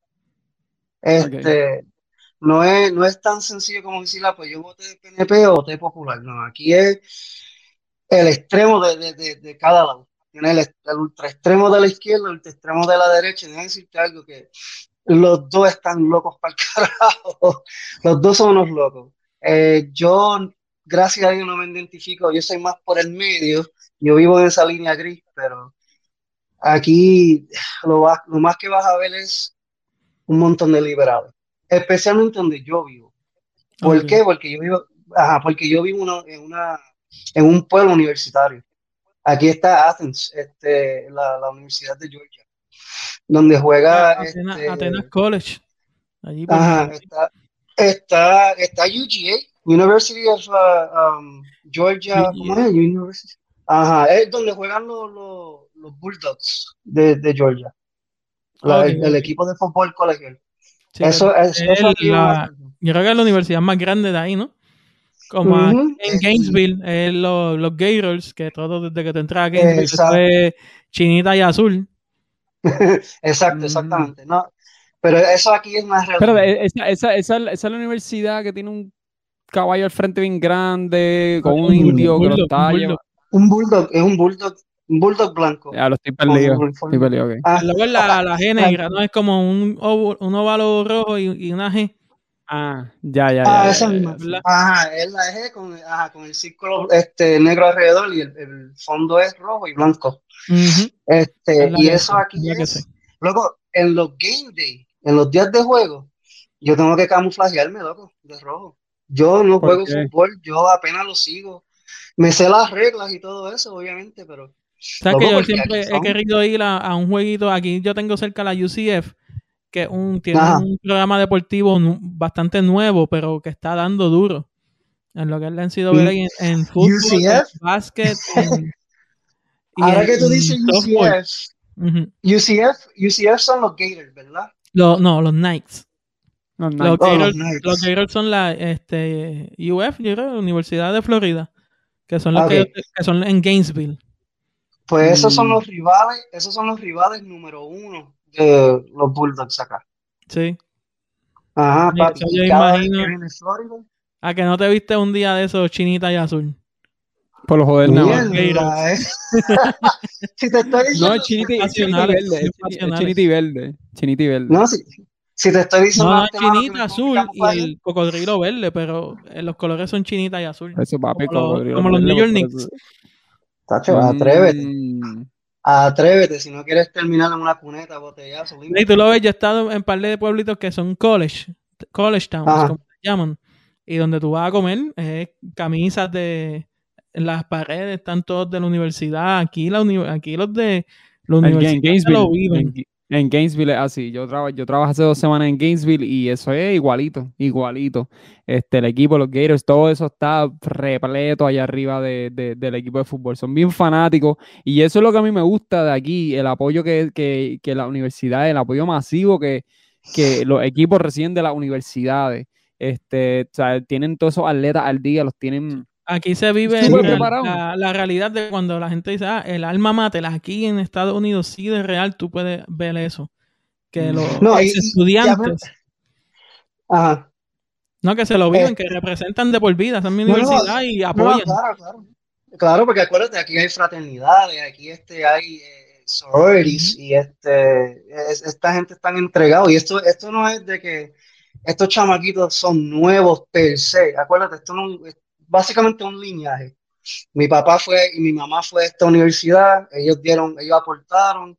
Este, 1.01 1.85
no 2.39 2.63
es, 2.63 2.93
no 2.93 3.05
es 3.05 3.21
tan 3.21 3.41
sencillo 3.41 3.83
como 3.83 4.01
decirla, 4.01 4.35
pues 4.35 4.49
yo 4.49 4.61
voté 4.61 4.87
de 4.87 4.95
PNP 4.95 5.47
o 5.47 5.55
voté 5.55 5.77
popular, 5.77 6.21
no, 6.23 6.45
aquí 6.45 6.73
es 6.73 6.99
el 8.09 8.27
extremo 8.27 8.83
de, 8.85 8.97
de, 8.97 9.13
de, 9.13 9.35
de 9.35 9.57
cada 9.57 9.85
lado. 9.85 10.07
Tiene 10.33 10.51
el, 10.51 10.59
el 10.59 10.97
ultra 10.97 11.29
extremo 11.29 11.71
de 11.71 11.81
la 11.81 11.87
izquierda, 11.87 12.27
el 12.29 12.35
ultra 12.37 12.53
extremo 12.53 12.87
de 12.87 12.97
la 12.97 13.09
derecha, 13.09 13.47
déjame 13.47 13.65
decirte 13.65 13.99
algo 13.99 14.25
que 14.25 14.49
los 15.05 15.49
dos 15.49 15.69
están 15.69 16.09
locos 16.09 16.37
para 16.41 16.53
el 16.53 16.57
carajo, 16.75 17.63
los 18.05 18.21
dos 18.21 18.37
son 18.37 18.51
unos 18.57 18.69
locos. 18.71 19.13
Eh, 19.41 19.89
yo, 19.93 20.39
gracias 20.85 21.27
a 21.27 21.31
Dios, 21.31 21.47
no 21.47 21.57
me 21.57 21.67
identifico, 21.67 22.31
yo 22.33 22.41
soy 22.41 22.59
más 22.59 22.75
por 22.85 22.99
el 22.99 23.11
medio, 23.11 23.65
yo 23.99 24.15
vivo 24.15 24.39
en 24.39 24.47
esa 24.47 24.65
línea 24.65 24.95
gris, 24.95 25.23
pero 25.35 25.75
aquí 26.59 27.47
lo, 27.83 28.01
va- 28.01 28.23
lo 28.27 28.39
más 28.39 28.57
que 28.57 28.69
vas 28.69 28.85
a 28.85 28.97
ver 28.97 29.13
es 29.15 29.55
un 30.27 30.39
montón 30.39 30.71
de 30.73 30.81
liberales, 30.81 31.33
especialmente 31.69 32.39
donde 32.39 32.63
yo 32.63 32.85
vivo. 32.85 33.13
¿Por 33.81 34.05
qué? 34.05 34.23
Porque 34.23 34.51
yo 34.51 34.59
vivo, 34.61 34.85
ajá, 35.15 35.41
porque 35.41 35.69
yo 35.69 35.83
vivo 35.83 36.03
una- 36.03 36.23
en, 36.27 36.41
una, 36.43 36.79
en 37.35 37.45
un 37.45 37.67
pueblo 37.67 37.93
universitario. 37.93 38.63
Aquí 39.23 39.47
está 39.47 39.89
Athens, 39.89 40.33
este, 40.35 41.09
la, 41.09 41.37
la 41.39 41.49
Universidad 41.51 41.97
de 41.97 42.09
Georgia, 42.09 42.43
donde 43.27 43.57
juega 43.57 44.19
Atenas, 44.19 44.57
este, 44.57 44.69
Atenas 44.69 45.05
College. 45.09 45.59
Allí 46.21 46.45
Ajá, 46.49 46.91
está, 46.93 47.31
está, 47.77 48.51
está 48.53 48.83
UGA, 48.83 49.37
University 49.65 50.27
of 50.27 50.45
uh, 50.47 51.17
um, 51.19 51.43
Georgia, 51.71 52.31
¿cómo 52.37 52.57
es? 52.59 52.67
University. 52.67 53.33
Ajá, 53.65 54.05
es 54.13 54.29
donde 54.29 54.51
juegan 54.51 54.87
los, 54.87 55.11
los, 55.11 55.61
los 55.75 55.99
Bulldogs 55.99 56.75
de, 56.83 57.15
de 57.15 57.33
Georgia, 57.33 57.73
La- 58.61 58.85
el, 58.85 59.15
equipo 59.15 59.45
de 59.45 59.55
fútbol 59.55 59.93
colegial. 59.93 60.39
Sí, 60.93 61.03
eso, 61.03 61.33
es, 61.35 61.59
eso 61.59 61.93
la- 62.01 62.51
yo 62.79 62.91
creo 62.91 63.03
que 63.03 63.09
es 63.09 63.15
la 63.15 63.23
universidad 63.23 63.61
más 63.61 63.77
grande 63.77 64.11
de 64.11 64.17
ahí, 64.17 64.35
¿no? 64.35 64.51
Como 65.33 65.69
en 65.71 66.19
Gainesville, 66.21 66.79
es 66.85 67.13
los, 67.13 67.59
los 67.59 67.75
Gators, 67.75 68.33
que 68.33 68.51
todo 68.51 68.89
desde 68.89 69.03
que 69.03 69.13
te 69.13 69.19
entras 69.19 69.47
a 69.47 69.49
Gainesville, 69.49 70.47
es 70.47 70.53
chinita 70.91 71.35
y 71.35 71.41
azul. 71.41 71.87
Exacto, 73.21 73.65
exactamente. 73.65 74.25
No, 74.25 74.45
pero 75.01 75.17
eso 75.17 75.53
aquí 75.53 75.75
es 75.75 75.85
más 75.85 76.07
Pero 76.19 76.33
real. 76.33 76.57
esa, 76.61 76.87
esa, 76.87 77.15
esa, 77.15 77.37
esa 77.37 77.51
es 77.51 77.71
la 77.71 77.77
universidad 77.77 78.43
que 78.43 78.53
tiene 78.53 78.69
un 78.69 78.93
caballo 79.47 79.85
al 79.85 79.91
frente 79.91 80.21
bien 80.21 80.39
grande, 80.39 81.39
con 81.43 81.53
un 81.53 81.65
Un 81.65 81.75
indio 81.75 82.19
que 82.19 82.25
lo 82.25 82.35
bulldog, 82.35 82.45
está 82.45 82.67
un 83.31 83.49
bulldog, 83.49 83.89
es 83.91 84.01
un 84.01 84.17
bulldog, 84.17 84.55
un 84.87 84.99
bulldog 84.99 85.33
blanco. 85.33 85.73
Ya 85.73 85.89
lo 85.89 85.95
estoy 85.95 86.15
con 86.15 86.29
perdido. 86.29 86.53
uniforme. 86.53 86.95
Estoy 86.95 86.99
perdido, 86.99 87.25
ok. 87.25 87.31
Ah, 87.43 87.61
Luego 87.63 87.83
es 87.83 87.91
la, 87.91 88.23
la 88.23 88.37
G 88.37 88.53
negra, 88.55 88.89
¿no? 88.89 88.99
Es 89.01 89.11
como 89.11 89.49
un, 89.49 89.77
ovo- 89.81 90.17
un 90.19 90.35
óvalo 90.35 90.83
rojo 90.83 91.17
y, 91.17 91.25
y 91.47 91.51
una 91.53 91.71
G. 91.71 91.95
Ah, 92.55 92.91
ya, 93.01 93.31
ya, 93.33 93.43
Ah, 93.45 93.63
ya, 93.65 93.69
esa 93.71 93.87
misma. 93.89 94.15
¿verdad? 94.19 94.41
Ajá, 94.45 94.95
es 94.95 95.11
la 95.11 95.29
eje 95.29 95.51
con, 95.51 95.73
ajá, 95.73 96.11
con 96.11 96.23
el 96.25 96.35
círculo 96.35 96.89
este, 96.91 97.39
negro 97.39 97.67
alrededor 97.67 98.13
y 98.13 98.21
el, 98.21 98.37
el 98.37 98.73
fondo 98.77 99.19
es 99.19 99.37
rojo 99.37 99.67
y 99.67 99.73
blanco. 99.73 100.21
Ujú. 100.49 100.89
Este, 101.05 101.65
Es 101.65 101.71
la 101.71 101.79
y 101.79 101.89
eso 101.89 102.15
aquí 102.17 102.37
es 102.37 102.43
la 102.43 102.55
que 102.55 102.63
es. 102.63 102.67
sé. 102.67 102.85
Luego, 103.19 103.59
en 103.73 103.95
los 103.95 104.11
game 104.17 104.51
day, 104.55 104.87
en 105.03 105.15
los 105.17 105.31
días 105.31 105.51
de 105.51 105.63
juego, 105.63 106.09
yo 106.61 106.75
tengo 106.77 106.95
que 106.95 107.07
camuflajearme, 107.07 107.79
loco, 107.81 108.11
de 108.23 108.39
rojo. 108.39 108.77
Yo 109.07 109.43
no 109.43 109.59
¿Por 109.59 109.69
juego 109.69 109.85
qué? 109.85 110.07
fútbol, 110.09 110.39
yo 110.43 110.69
apenas 110.69 111.05
lo 111.05 111.15
sigo. 111.15 111.65
Me 112.17 112.31
sé 112.31 112.49
las 112.49 112.71
reglas 112.71 113.13
y 113.13 113.19
todo 113.19 113.53
eso, 113.53 113.75
obviamente, 113.75 114.25
pero 114.25 114.53
¿Sabes 115.01 115.17
que 115.17 115.25
Loco, 115.25 115.29
yo 115.29 115.43
siempre 115.43 115.81
he 115.95 116.01
querido 116.01 116.43
ir 116.43 116.61
a, 116.61 116.77
a 116.77 116.95
un 116.95 117.07
jueguito? 117.09 117.51
Aquí 117.51 117.81
yo 117.81 117.93
tengo 117.93 118.15
cerca 118.17 118.43
la 118.43 118.53
UCF, 118.53 119.13
que 119.73 119.87
un, 119.87 120.21
tiene 120.21 120.39
Ajá. 120.39 120.59
un 120.59 120.77
programa 120.77 121.19
deportivo 121.19 121.77
bastante 121.99 122.61
nuevo, 122.61 123.07
pero 123.07 123.41
que 123.41 123.49
está 123.49 123.73
dando 123.73 124.09
duro. 124.09 124.47
En 125.15 125.29
lo 125.29 125.39
que 125.39 125.47
es 125.47 125.51
la 125.51 125.63
NCAA, 125.65 126.11
en, 126.11 126.27
en 126.39 126.65
fútbol, 126.67 127.23
en 127.23 127.41
básquet, 127.59 128.15
en- 128.35 128.65
y 129.77 129.81
ahora 129.83 130.01
en- 130.01 130.05
que 130.07 130.17
tú 130.19 130.29
dices. 130.29 130.59
UCF. 130.61 132.07
UCF, 132.23 132.87
UCF 132.97 133.39
son 133.39 133.61
los 133.61 133.75
Gators, 133.75 134.13
¿verdad? 134.13 134.51
Los- 134.73 135.01
no, 135.01 135.21
los 135.21 135.31
Knights. 135.33 135.87
Los 136.57 136.75
Oh, 136.75 136.77
los 136.77 136.99
Gators, 136.99 137.33
Knights. 137.33 137.59
los 137.63 137.81
Gators 137.81 138.11
son 138.13 138.29
la 138.29 138.51
este, 138.53 139.51
UF, 139.57 139.97
yo 139.99 140.13
creo, 140.13 140.37
Universidad 140.37 140.93
de 140.93 141.01
Florida, 141.01 141.51
que 142.07 142.19
son 142.19 142.35
los 142.35 142.47
que, 142.47 142.71
que 142.95 143.03
son 143.03 143.23
en 143.23 143.41
Gainesville. 143.41 143.97
Pues 144.85 145.13
esos 145.13 145.33
son 145.33 145.47
Mm. 145.47 145.51
los 145.51 145.65
rivales, 145.65 146.25
esos 146.31 146.53
son 146.53 146.67
los 146.67 146.79
rivales 146.79 147.23
número 147.23 147.65
uno 147.65 148.15
de 148.37 148.85
los 148.95 149.13
Bulldogs 149.13 149.59
acá. 149.59 149.85
Sí. 150.27 150.57
Ajá, 151.55 151.91
papi. 151.97 152.21
yo 152.31 152.43
imagino- 152.43 153.01
que 153.03 153.07
viene 153.07 153.27
Florida, 153.29 153.75
A 154.21 154.33
que 154.33 154.43
no 154.43 154.57
te 154.57 154.69
viste 154.69 154.95
un 154.97 155.13
día 155.13 155.35
de 155.35 155.43
esos 155.45 155.69
chinita 155.69 156.11
y 156.11 156.15
azul. 156.15 156.55
Por 157.45 157.59
los 157.59 157.67
joder, 157.67 157.89
nada 157.91 158.07
más. 158.07 158.31
eh. 158.33 158.97
si 160.37 160.49
te 160.49 160.59
estoy 160.59 160.71
No, 160.71 161.13
diciendo, 161.13 161.13
es 161.15 161.23
chinita, 161.23 161.53
y- 161.53 161.59
Pasionales, 161.59 162.15
chinita 162.17 162.31
y 162.31 162.37
verde. 162.37 162.45
Es, 162.45 162.77
es 162.89 162.99
chinita 162.99 163.21
y 163.21 163.27
verde. 163.27 163.75
Chinita 163.95 164.23
y 164.23 164.27
verde. 164.27 164.47
no, 164.49 164.65
si, 164.67 164.77
si 165.33 165.51
te 165.51 165.59
estoy 165.59 165.85
diciendo 165.85 166.11
No, 166.13 166.21
no, 166.21 166.27
chinita, 166.53 166.83
azul 166.85 167.17
y 167.33 167.59
el 167.59 167.79
cocodrilo 167.81 168.39
verde, 168.39 168.71
pero 168.71 169.17
eh, 169.29 169.41
los 169.41 169.57
colores 169.57 169.89
son 169.89 170.03
chinita 170.05 170.41
y 170.41 170.45
azul. 170.45 170.73
Eso, 170.81 170.97
papi, 170.99 171.27
Como 171.27 171.57
los- 171.59 171.75
como 171.75 171.89
los 171.89 172.01
New 172.01 172.15
York 172.17 172.29
Knicks. 172.31 172.69
tacho, 173.67 173.99
atrévete, 173.99 174.65
Mm. 174.65 175.25
Atrévete, 175.63 176.39
si 176.39 176.51
no 176.51 176.63
quieres 176.63 176.91
terminar 176.91 177.31
en 177.31 177.39
una 177.39 177.55
cuneta, 177.55 177.97
botellazo, 177.97 178.61
limpio. 178.61 178.81
Y 178.81 178.85
tú 178.85 178.95
lo 178.95 179.09
ves, 179.09 179.21
yo 179.21 179.29
he 179.29 179.31
estado 179.31 179.71
en 179.71 179.77
un 179.77 179.83
par 179.83 179.99
de 179.99 180.17
pueblitos 180.17 180.57
que 180.57 180.71
son 180.71 180.95
college, 180.95 181.53
college 181.91 182.27
towns, 182.27 182.47
Ajá. 182.47 182.67
como 182.67 182.79
se 183.01 183.09
llaman. 183.09 183.37
Y 183.85 183.97
donde 183.97 184.19
tú 184.19 184.31
vas 184.31 184.47
a 184.47 184.51
comer, 184.51 184.79
es 184.95 185.29
camisas 185.55 186.11
de 186.11 186.67
en 187.15 187.25
las 187.27 187.43
paredes, 187.43 187.97
están 187.99 188.23
todos 188.23 188.49
de 188.49 188.59
la 188.59 188.65
universidad. 188.65 189.39
Aquí, 189.39 189.69
la 189.69 189.81
uni- 189.81 189.97
aquí 190.07 190.35
los 190.35 190.51
de 190.53 190.85
la 191.27 191.37
universidad 191.37 191.93
se 191.97 192.09
lo 192.11 192.29
viven. 192.31 192.73
En, 193.15 193.29
Gainesville 193.29 193.71
es 193.73 193.77
así. 193.77 194.11
Yo, 194.11 194.27
traba, 194.27 194.49
yo 194.49 194.65
trabajo 194.65 194.91
hace 194.91 195.03
dos 195.03 195.17
semanas 195.17 195.47
en 195.47 195.57
Gainesville 195.57 196.05
y 196.05 196.29
eso 196.29 196.51
es 196.51 196.75
igualito, 196.75 197.31
igualito. 197.37 198.09
Este, 198.45 198.79
el 198.79 198.85
equipo, 198.85 199.17
los 199.17 199.29
Gators, 199.29 199.63
todo 199.65 199.89
eso 199.89 200.07
está 200.07 200.49
repleto 200.61 201.45
allá 201.45 201.63
arriba 201.63 202.01
de, 202.01 202.55
del 202.57 202.75
equipo 202.75 202.97
de 202.97 203.05
fútbol. 203.05 203.37
Son 203.37 203.53
bien 203.53 203.71
fanáticos 203.71 204.37
y 204.63 204.81
eso 204.81 204.99
es 204.99 205.03
lo 205.03 205.11
que 205.11 205.17
a 205.19 205.21
mí 205.21 205.31
me 205.31 205.41
gusta 205.41 205.83
de 205.85 205.91
aquí, 205.91 206.35
el 206.35 206.47
apoyo 206.47 206.83
que, 206.83 207.11
que, 207.13 207.59
que 207.61 207.75
la 207.75 207.87
universidad, 207.87 208.49
el 208.49 208.57
apoyo 208.57 208.85
masivo 208.85 209.39
que, 209.39 209.63
que 210.13 210.45
los 210.45 210.63
equipos 210.63 210.99
reciben 210.99 211.33
de 211.33 211.43
las 211.43 211.53
universidades. 211.53 212.47
Este, 212.79 213.43
o 213.43 213.55
sea, 213.55 213.81
tienen 213.81 214.17
todos 214.17 214.33
esos 214.33 214.49
atletas 214.49 214.83
al 214.85 215.01
día, 215.01 215.23
los 215.23 215.35
tienen 215.37 215.85
Aquí 216.05 216.35
se 216.35 216.51
vive 216.51 216.81
la, 216.89 217.93
realidad 217.93 218.29
de 218.29 218.49
cuando 218.49 218.79
la 218.79 218.89
gente 218.89 219.11
dice, 219.11 219.25
ah, 219.25 219.41
el 219.45 219.63
alma 219.63 219.93
mater, 219.93 220.25
aquí 220.25 220.65
en 220.65 220.79
Estados 220.79 221.15
Unidos 221.15 221.47
sí 221.47 221.69
de 221.69 221.81
real 221.81 222.17
tú 222.17 222.29
puedes 222.29 222.63
ver 222.67 222.97
eso. 222.97 223.31
Que 223.89 224.11
mm. 224.11 224.15
los 224.41 224.61
estudiantes... 224.61 225.61
No, 228.01 228.17
que 228.17 228.25
se 228.25 228.37
lo 228.37 228.51
viven, 228.51 228.75
que 228.75 228.83
representan 228.89 229.51
de 229.53 229.61
por 229.61 229.73
vida, 229.75 229.99
esa 229.99 230.09
mi 230.09 230.23
universidad 230.23 230.81
y 230.81 231.03
apoyan. 231.03 231.39
claro, 231.39 231.75
claro. 231.77 232.05
Claro, 232.57 232.85
porque 232.85 233.01
acuérdate, 233.01 233.39
aquí 233.39 233.57
hay 233.57 233.67
fraternidades, 233.69 234.61
aquí 234.61 234.91
este, 234.91 235.25
hay 235.25 235.55
eh, 235.55 236.03
sororities 236.05 236.97
y 236.99 237.15
este, 237.15 238.03
esta 238.29 238.73
gente 238.73 238.93
están 238.93 239.17
entregados. 239.17 239.71
Y 239.71 239.75
esto, 239.75 240.03
esto 240.03 240.31
no 240.31 240.47
es 240.47 240.63
de 240.65 240.79
que 240.79 241.13
estos 241.63 241.87
chamaquitos 241.87 242.53
son 242.53 242.89
nuevos 242.89 243.43
per 243.49 243.79
se. 243.79 244.15
Acuérdate, 244.17 244.57
esto 244.57 244.73
no, 244.73 244.99
básicamente 245.53 246.03
un 246.03 246.19
lineaje. 246.19 246.75
Mi 247.33 247.47
papá 247.47 247.77
fue 247.77 248.09
y 248.15 248.19
mi 248.19 248.33
mamá 248.33 248.63
fue 248.63 248.83
a 248.83 248.85
esta 248.87 249.05
universidad, 249.05 249.87
ellos 249.91 250.19
dieron, 250.19 250.55
ellos 250.59 250.79
aportaron, 250.81 251.55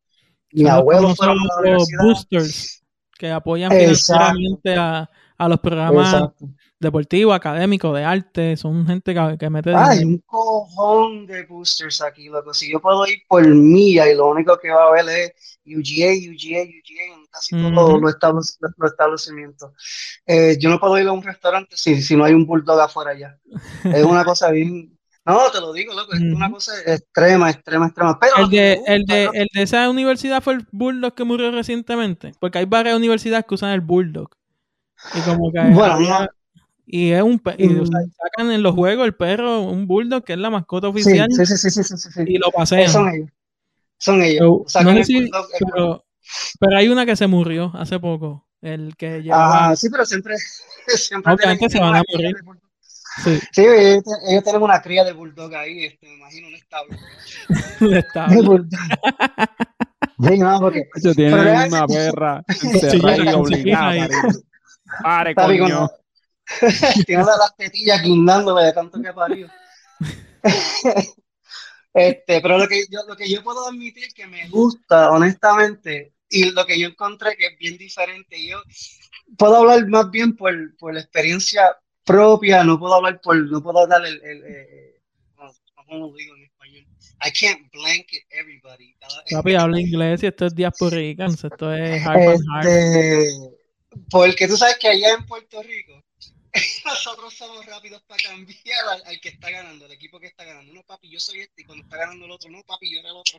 mi 0.51 0.69
abuelo 0.69 1.15
fueron 1.15 1.39
a 1.39 1.63
la 1.63 1.71
los 1.75 1.89
boosters 2.03 2.83
que 3.17 3.31
apoyan 3.31 3.71
financieramente 3.71 4.75
a, 4.75 5.09
a, 5.39 5.49
los 5.49 5.61
programas 5.61 6.33
deportivos, 6.79 7.35
académicos, 7.35 7.95
de 7.97 8.05
arte, 8.05 8.57
son 8.57 8.87
gente 8.87 9.15
que, 9.15 9.37
que 9.39 9.51
mete... 9.51 9.75
Hay 9.75 10.05
un 10.05 10.19
cojón 10.27 11.27
de 11.27 11.45
boosters 11.45 12.03
aquí, 12.03 12.29
loco. 12.29 12.53
Si 12.53 12.71
yo 12.71 12.81
puedo 12.81 13.07
ir 13.07 13.19
por 13.29 13.47
milla 13.47 14.11
y 14.11 14.17
lo 14.17 14.29
único 14.29 14.59
que 14.59 14.71
va 14.71 14.89
a 14.89 14.93
ver 14.93 15.09
es 15.09 15.59
UGA, 15.65 16.13
UGA, 16.13 16.63
UGA 16.63 17.15
en 17.15 17.27
casi 17.31 17.57
todos 17.75 18.01
los, 18.01 18.59
establecimientos. 18.85 19.73
Eh, 20.27 20.57
yo 20.61 20.69
no 20.69 20.79
puedo 20.79 20.99
ir 20.99 21.09
a 21.09 21.13
un 21.13 21.23
restaurante 21.23 21.77
si, 21.77 22.03
si 22.03 22.17
no 22.17 22.25
hay 22.25 22.35
un 22.35 22.47
bulldog 22.47 22.81
afuera 22.81 23.15
ya. 23.15 23.39
Es 23.85 24.05
una 24.05 24.25
cosa 24.25 24.51
bien... 24.51 24.91
No, 25.27 25.51
te 25.51 25.59
lo 25.59 25.73
digo, 25.73 25.95
loco, 25.95 26.13
es 26.13 26.21
una 26.21 26.51
cosa 26.51 26.73
extrema, 26.85 27.49
extrema, 27.49 27.87
extrema. 27.87 28.19
Pero 28.21 28.45
el, 28.45 28.51
de, 28.51 28.83
el, 28.87 29.05
de, 29.07 29.25
el 29.33 29.49
de 29.55 29.63
esa 29.63 29.89
universidad 29.89 30.43
fue 30.43 30.53
el 30.53 30.67
bulldog 30.71 31.15
que 31.15 31.25
murió 31.25 31.51
recientemente, 31.51 32.33
porque 32.41 32.59
hay 32.59 32.67
varias 32.67 32.95
universidades 32.95 33.47
que 33.49 33.55
usan 33.55 33.71
el 33.71 33.81
bulldog. 33.81 34.29
Y 35.15 35.21
como 35.21 35.51
que 35.51 35.61
bueno, 35.61 35.99
no, 35.99 36.29
y 36.87 37.13
es 37.13 37.23
un 37.23 37.41
y, 37.59 37.69
mm. 37.69 37.87
sacan 37.87 38.53
en 38.53 38.63
los 38.63 38.75
juegos 38.75 39.07
el 39.07 39.15
perro, 39.15 39.63
un 39.63 39.87
bulldog 39.87 40.23
que 40.23 40.35
es 40.35 40.39
la 40.39 40.51
mascota 40.51 40.89
oficial. 40.89 41.29
Sí, 41.31 41.47
sí, 41.47 41.57
sí, 41.57 41.71
sí, 41.71 41.83
sí, 41.83 42.21
Y 42.27 42.39
lo 42.39 42.51
pasean. 42.51 42.91
Son 42.91 43.09
ellos. 44.23 44.65
Son 44.67 44.91
ellos. 44.91 46.03
pero, 46.61 46.77
hay 46.77 46.89
una 46.89 47.07
que 47.07 47.17
se 47.17 47.27
murió 47.27 47.73
hace 47.75 47.99
poco. 47.99 48.47
El 48.61 48.97
que 48.97 49.23
llevaba... 49.23 49.71
Ah, 49.71 49.77
sí, 49.77 49.89
pero 49.91 50.05
siempre. 50.05 50.37
siempre 50.87 51.33
Obviamente 51.33 51.69
se 51.69 51.81
van 51.81 51.97
a 51.97 52.03
morir. 52.13 52.37
Sí, 53.23 53.39
sí 53.53 53.65
ellos, 53.65 54.43
tienen 54.43 54.63
una 54.63 54.83
cría 54.83 55.05
de 55.05 55.13
bulldog 55.13 55.55
ahí, 55.55 55.85
este, 55.85 56.09
me 56.09 56.15
imagino 56.17 56.49
un 56.49 56.55
establo. 56.55 56.97
un 57.81 57.95
establo. 57.95 58.67
Sí, 60.19 60.39
no, 60.39 60.61
porque. 60.61 60.89
Ellos 60.97 61.17
tienen 61.17 61.73
una 61.73 61.87
perra 61.87 62.45
encerrada 62.63 63.25
y 63.25 63.35
obligada. 63.35 64.09
Pare, 65.03 65.35
coño. 65.35 65.91
Tiene 67.07 67.25
las 67.25 67.57
tetillas 67.57 68.03
guindándome 68.03 68.65
de 68.65 68.73
tanto 68.73 69.01
que 69.01 69.13
parió. 69.13 69.49
este, 71.95 72.41
pero 72.41 72.59
lo 72.59 72.69
que, 72.69 72.85
yo, 72.91 73.01
lo 73.07 73.17
que 73.17 73.29
yo 73.29 73.43
puedo 73.43 73.67
admitir 73.67 74.13
que 74.13 74.27
me 74.27 74.49
gusta, 74.49 75.11
honestamente, 75.11 76.15
y 76.29 76.51
lo 76.51 76.67
que 76.67 76.79
yo 76.79 76.89
encontré 76.89 77.37
que 77.37 77.47
es 77.47 77.59
bien 77.59 77.79
diferente, 77.79 78.47
yo 78.47 78.63
puedo 79.39 79.57
hablar 79.57 79.87
más 79.89 80.11
bien 80.11 80.37
por, 80.37 80.77
por 80.77 80.95
la 80.95 81.01
experiencia 81.01 81.77
propia, 82.05 82.65
no 82.65 82.79
puedo 82.79 82.95
hablar 82.95 83.21
por, 83.21 83.37
no 83.37 83.63
puedo 83.63 83.87
dar 83.87 84.05
el, 84.05 84.23
el, 84.23 84.45
eh, 84.45 85.01
¿cómo 85.75 86.07
lo 86.07 86.13
digo 86.15 86.35
en 86.37 86.45
español? 86.45 86.87
I 87.25 87.31
can't 87.31 87.71
blanket 87.73 88.25
everybody. 88.31 88.95
Papi, 89.31 89.55
habla 89.55 89.81
inglés 89.81 90.23
y 90.23 90.27
esto 90.27 90.47
es 90.47 90.55
diasporicans, 90.55 91.43
esto 91.43 91.73
es 91.73 92.05
hard 92.07 92.67
este, 92.67 93.29
Porque 94.11 94.47
tú 94.47 94.57
sabes 94.57 94.77
que 94.79 94.89
allá 94.89 95.15
en 95.15 95.25
Puerto 95.27 95.63
Rico, 95.63 96.03
nosotros 96.85 97.35
somos 97.35 97.67
rápidos 97.67 98.03
para 98.07 98.23
cambiar 98.23 98.79
al, 99.07 99.21
que 99.21 99.31
está 99.31 99.51
ganando, 99.51 99.87
el 99.87 99.93
equipo 99.93 100.21
que 100.21 100.27
está 100.27 100.45
ganando. 100.45 100.73
No, 100.73 100.83
papi, 100.85 101.11
yo 101.11 101.19
soy 101.19 101.41
este, 101.41 101.63
y 101.63 101.65
cuando 101.65 101.85
está 101.85 101.97
ganando 101.97 102.25
el 102.25 102.31
otro, 102.31 102.51
no, 102.51 102.63
papi, 102.63 102.93
yo 102.93 103.01
era 103.01 103.11
el 103.11 103.17
otro. 103.17 103.39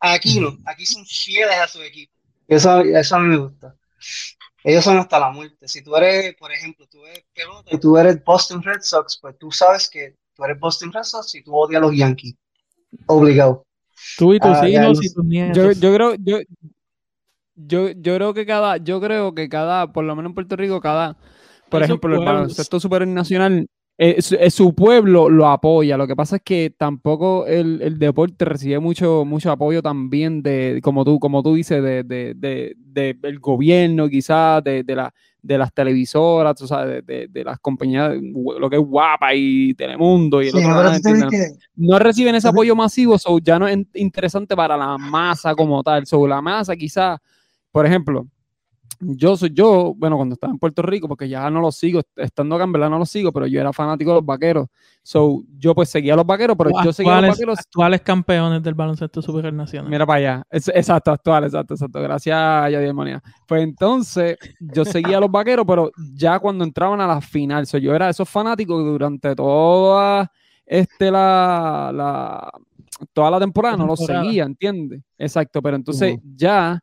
Aquí 0.00 0.40
no, 0.40 0.56
aquí 0.66 0.84
son 0.86 1.06
fieles 1.06 1.56
a 1.56 1.68
su 1.68 1.82
equipo. 1.82 2.12
Eso, 2.48 2.80
eso 2.80 3.16
a 3.16 3.20
mí 3.20 3.28
me 3.28 3.36
gusta. 3.36 3.76
Ellos 4.64 4.84
son 4.84 4.98
hasta 4.98 5.18
la 5.18 5.30
muerte. 5.30 5.68
Si 5.68 5.82
tú 5.82 5.94
eres, 5.96 6.34
por 6.34 6.52
ejemplo, 6.52 6.86
tú 6.90 7.06
eres 7.06 7.24
pelota 7.32 7.70
y 7.72 7.78
tú 7.78 7.96
eres 7.96 8.22
Boston 8.24 8.62
Red 8.62 8.80
Sox, 8.82 9.18
pues 9.20 9.38
tú 9.38 9.52
sabes 9.52 9.88
que 9.88 10.16
tú 10.34 10.44
eres 10.44 10.58
Boston 10.58 10.92
Red 10.92 11.04
Sox 11.04 11.34
y 11.34 11.42
tú 11.42 11.54
odias 11.54 11.80
a 11.80 11.86
los 11.86 11.96
Yankees. 11.96 12.34
Obligado. 13.06 13.64
Tú 14.18 14.34
y 14.34 14.40
tus 14.40 14.56
ah, 14.56 14.68
hijos 14.68 15.04
y 15.04 15.14
tus 15.14 15.24
nietos. 15.24 15.56
Yo, 15.56 15.72
yo 15.72 15.94
creo, 15.94 16.14
yo, 16.16 16.38
yo, 17.54 17.90
yo 17.90 18.16
creo 18.16 18.34
que 18.34 18.44
cada, 18.44 18.78
yo 18.78 19.00
creo 19.00 19.34
que 19.34 19.48
cada, 19.48 19.92
por 19.92 20.04
lo 20.04 20.16
menos 20.16 20.30
en 20.30 20.34
Puerto 20.34 20.56
Rico, 20.56 20.80
cada 20.80 21.16
por 21.70 21.82
ejemplo, 21.82 22.14
el 22.16 22.24
baloncesto 22.24 22.80
supernacional, 22.80 23.66
eh, 24.02 24.18
eh, 24.38 24.50
su, 24.50 24.74
pueblo 24.74 25.28
lo 25.28 25.46
apoya. 25.46 25.98
Lo 25.98 26.06
que 26.06 26.16
pasa 26.16 26.36
es 26.36 26.42
que 26.42 26.74
tampoco 26.76 27.46
el, 27.46 27.98
deporte 27.98 28.46
recibe 28.46 28.78
mucho, 28.78 29.24
mucho 29.26 29.50
apoyo 29.50 29.82
también 29.82 30.42
de, 30.42 30.80
como 30.82 31.04
tú, 31.04 31.18
como 31.18 31.42
tú 31.42 31.54
dices, 31.54 31.82
de, 31.82 32.04
del 32.04 33.38
gobierno, 33.40 34.08
quizás, 34.08 34.64
de, 34.64 34.84
la, 34.86 35.12
de 35.42 35.58
las 35.58 35.74
televisoras, 35.74 36.56
de, 36.56 37.42
las 37.44 37.58
compañías, 37.58 38.14
lo 38.58 38.70
que 38.70 38.76
es 38.76 38.82
Guapa 38.82 39.34
y 39.34 39.74
Telemundo 39.74 40.42
y 40.42 40.48
el 40.48 40.56
otro 40.56 41.30
No 41.76 41.98
reciben 41.98 42.34
ese 42.34 42.48
apoyo 42.48 42.74
masivo, 42.74 43.18
so 43.18 43.38
ya 43.38 43.58
no 43.58 43.68
es 43.68 43.78
interesante 43.94 44.56
para 44.56 44.78
la 44.78 44.96
masa 44.96 45.54
como 45.54 45.82
tal. 45.82 46.06
Sobre 46.06 46.30
la 46.30 46.40
masa, 46.40 46.74
quizás, 46.74 47.18
por 47.70 47.84
ejemplo, 47.84 48.26
yo 49.00 49.36
soy 49.36 49.50
yo, 49.52 49.94
bueno, 49.96 50.16
cuando 50.16 50.34
estaba 50.34 50.52
en 50.52 50.58
Puerto 50.58 50.82
Rico, 50.82 51.08
porque 51.08 51.28
ya 51.28 51.48
no 51.50 51.60
lo 51.60 51.72
sigo, 51.72 52.02
estando 52.16 52.54
acá 52.54 52.64
en 52.64 52.72
verdad 52.72 52.90
no 52.90 52.98
lo 52.98 53.06
sigo, 53.06 53.32
pero 53.32 53.46
yo 53.46 53.60
era 53.60 53.72
fanático 53.72 54.10
de 54.10 54.16
los 54.16 54.26
vaqueros. 54.26 54.68
So, 55.02 55.42
yo 55.58 55.74
pues 55.74 55.88
seguía 55.88 56.12
a 56.12 56.16
los 56.16 56.26
vaqueros, 56.26 56.56
pero 56.56 56.70
yo 56.84 56.92
seguía 56.92 57.16
a 57.16 57.20
los 57.22 57.30
vaqueros. 57.30 57.58
Actuales 57.58 58.02
campeones 58.02 58.62
del 58.62 58.74
baloncesto 58.74 59.22
supernacional. 59.22 59.90
Mira 59.90 60.06
para 60.06 60.18
allá. 60.18 60.42
exacto, 60.50 61.10
actual, 61.10 61.44
exacto, 61.44 61.74
exacto. 61.74 62.00
Gracias 62.02 62.36
Yadier 62.72 62.94
Pues 63.46 63.62
entonces, 63.62 64.36
yo 64.60 64.84
seguía 64.84 65.16
a 65.16 65.20
los 65.20 65.30
vaqueros, 65.30 65.64
pero 65.66 65.90
ya 66.14 66.38
cuando 66.38 66.64
entraban 66.64 67.00
a 67.00 67.06
la 67.06 67.20
final, 67.20 67.66
so, 67.66 67.78
yo 67.78 67.94
era 67.94 68.10
esos 68.10 68.28
fanáticos 68.28 68.82
que 68.82 68.90
durante 68.90 69.34
toda 69.34 70.30
este, 70.66 71.10
la, 71.10 71.90
la, 71.92 72.50
toda 73.12 73.30
la 73.30 73.40
temporada 73.40 73.76
no 73.76 73.86
los 73.86 74.00
seguía, 74.00 74.44
¿entiendes? 74.44 75.02
Exacto, 75.18 75.62
pero 75.62 75.76
entonces 75.76 76.18
ya 76.36 76.80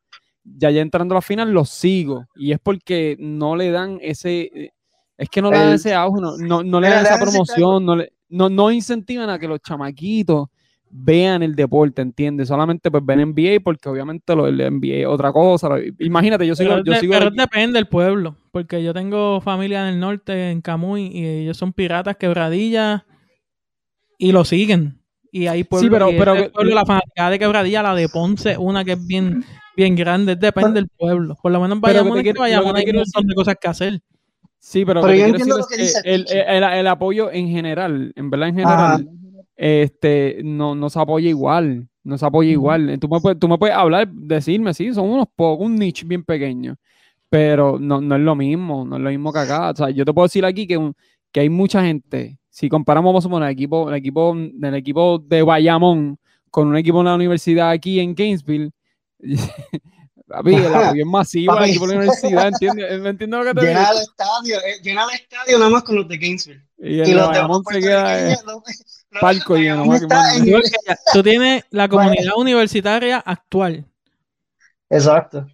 ya 0.55 0.71
ya 0.71 0.81
entrando 0.81 1.13
a 1.13 1.17
la 1.17 1.21
final 1.21 1.51
lo 1.51 1.65
sigo 1.65 2.25
y 2.35 2.51
es 2.51 2.59
porque 2.59 3.17
no 3.19 3.55
le 3.55 3.71
dan 3.71 3.99
ese 4.01 4.71
es 5.17 5.29
que 5.29 5.41
no 5.41 5.49
le 5.49 5.57
dan 5.57 5.73
ese 5.73 5.93
auge, 5.95 6.21
no, 6.21 6.63
no, 6.63 6.79
le 6.79 6.89
dan 6.89 7.05
esa 7.05 7.19
promoción, 7.19 7.83
no, 7.83 7.95
le, 7.95 8.13
no, 8.29 8.49
no 8.49 8.71
incentivan 8.71 9.29
a 9.29 9.39
que 9.39 9.47
los 9.47 9.59
chamaquitos 9.61 10.47
vean 10.89 11.43
el 11.43 11.55
deporte, 11.55 12.01
¿entiendes? 12.01 12.47
Solamente 12.47 12.91
pues 12.91 13.03
ven 13.05 13.31
NBA 13.31 13.59
porque 13.63 13.89
obviamente 13.89 14.35
lo 14.35 14.45
del 14.45 14.57
NBA 14.57 14.97
es 14.97 15.07
otra 15.07 15.31
cosa. 15.31 15.69
Imagínate, 15.99 16.45
yo 16.45 16.55
sigo... 16.55 16.75
Pero, 16.83 17.01
yo 17.01 17.09
pero 17.09 17.31
depende 17.31 17.77
del 17.77 17.87
pueblo, 17.87 18.37
porque 18.51 18.83
yo 18.83 18.93
tengo 18.93 19.41
familia 19.41 19.87
en 19.87 19.95
el 19.95 19.99
norte, 19.99 20.51
en 20.51 20.61
Camuy, 20.61 21.07
y 21.07 21.25
ellos 21.25 21.57
son 21.57 21.73
piratas 21.73 22.17
quebradillas 22.17 23.03
y 24.17 24.31
lo 24.31 24.45
siguen. 24.45 25.01
Y 25.31 25.47
ahí 25.47 25.63
pueblo, 25.63 26.09
sí, 26.09 26.15
pero, 26.15 26.35
pero, 26.53 26.63
la 26.63 26.85
fanática 26.85 27.29
de 27.29 27.39
quebradilla, 27.39 27.83
la 27.83 27.95
de 27.95 28.07
Ponce, 28.07 28.57
una 28.57 28.85
que 28.85 28.93
es 28.93 29.07
bien 29.07 29.43
bien 29.77 29.95
grande, 29.95 30.35
depende 30.35 30.81
del 30.81 30.89
pueblo. 30.89 31.37
Por 31.41 31.51
lo 31.51 31.61
menos 31.61 31.79
vayamos 31.79 32.21
que 32.21 32.33
vayamos, 32.33 32.73
hay 32.73 32.89
un 32.89 32.97
montón 32.97 33.27
de 33.27 33.35
cosas 33.35 33.55
que 33.61 33.67
hacer. 33.67 34.01
Sí, 34.57 34.83
pero, 34.83 35.01
pero 35.01 35.13
yo 35.13 35.25
entiendo 35.27 35.57
lo 35.59 35.65
que 35.67 35.77
dice 35.77 36.01
el, 36.03 36.25
el, 36.27 36.87
apoyo 36.87 37.31
en 37.31 37.47
general, 37.47 38.11
en 38.15 38.29
verdad 38.29 38.49
en 38.49 38.55
general, 38.55 39.09
este, 39.55 40.41
no, 40.43 40.73
no 40.73 40.89
se 40.89 40.99
apoya 40.99 41.29
igual, 41.29 41.87
no 42.03 42.17
se 42.17 42.25
apoya 42.25 42.49
igual. 42.49 42.97
Tú 42.99 43.07
me, 43.07 43.21
puedes, 43.21 43.39
tú 43.39 43.47
me 43.47 43.59
puedes 43.59 43.75
hablar, 43.75 44.09
decirme, 44.11 44.73
sí, 44.73 44.91
son 44.93 45.09
unos 45.09 45.27
pocos, 45.35 45.65
un 45.65 45.75
niche 45.75 46.05
bien 46.07 46.23
pequeño, 46.23 46.75
pero 47.29 47.77
no, 47.79 48.01
no 48.01 48.15
es 48.15 48.21
lo 48.21 48.35
mismo, 48.35 48.83
no 48.83 48.97
es 48.97 49.01
lo 49.03 49.09
mismo 49.11 49.31
que 49.31 49.39
acá. 49.39 49.69
O 49.69 49.75
sea, 49.75 49.91
yo 49.91 50.03
te 50.03 50.11
puedo 50.11 50.25
decir 50.25 50.43
aquí 50.43 50.65
que, 50.65 50.91
que 51.31 51.41
hay 51.41 51.49
mucha 51.49 51.83
gente, 51.83 52.39
si 52.49 52.67
comparamos, 52.67 53.09
vamos 53.09 53.25
a 53.27 53.29
poner 53.29 53.49
el 53.49 53.53
equipo, 53.53 53.89
el 53.89 53.95
equipo, 53.95 54.33
el 54.35 54.75
equipo 54.75 55.19
de 55.19 55.43
Bayamón 55.43 56.17
con 56.49 56.67
un 56.67 56.77
equipo 56.77 56.97
de 56.97 57.03
la 57.05 57.15
universidad 57.15 57.69
aquí 57.69 57.99
en 57.99 58.15
Gainesville, 58.15 58.71
Papi, 60.27 60.55
el 60.55 60.65
apoyo 60.75 61.01
es 61.03 61.07
masivo 61.07 61.53
aquí 61.53 61.79
por 61.79 61.89
la 61.89 61.95
universidad, 61.99 62.47
¿entiendes? 62.49 62.99
¿Me 63.01 63.09
entiendes 63.09 63.39
lo 63.39 63.45
que 63.45 63.53
te 63.59 63.65
llena 63.67 63.79
digo? 63.79 63.91
el 63.93 63.97
estadio, 63.99 64.57
eh, 64.57 64.81
llena 64.83 65.03
el 65.05 65.09
estadio 65.21 65.57
nada 65.57 65.69
más 65.71 65.83
con 65.83 65.95
los 65.95 66.07
de 66.07 66.17
Gainesville. 66.17 66.61
Y, 66.79 66.99
el 66.99 67.09
Y 67.09 67.13
los 67.13 67.29
de 67.31 67.73
se 67.73 67.79
queda 67.79 68.31
eh, 68.33 68.37
palco 69.21 69.55
lleno, 69.55 69.83
en- 69.95 70.07
Tú 71.13 71.23
tienes 71.23 71.63
la 71.71 71.87
comunidad 71.87 72.33
universitaria 72.35 73.17
actual, 73.19 73.85
Exacto. 74.89 75.47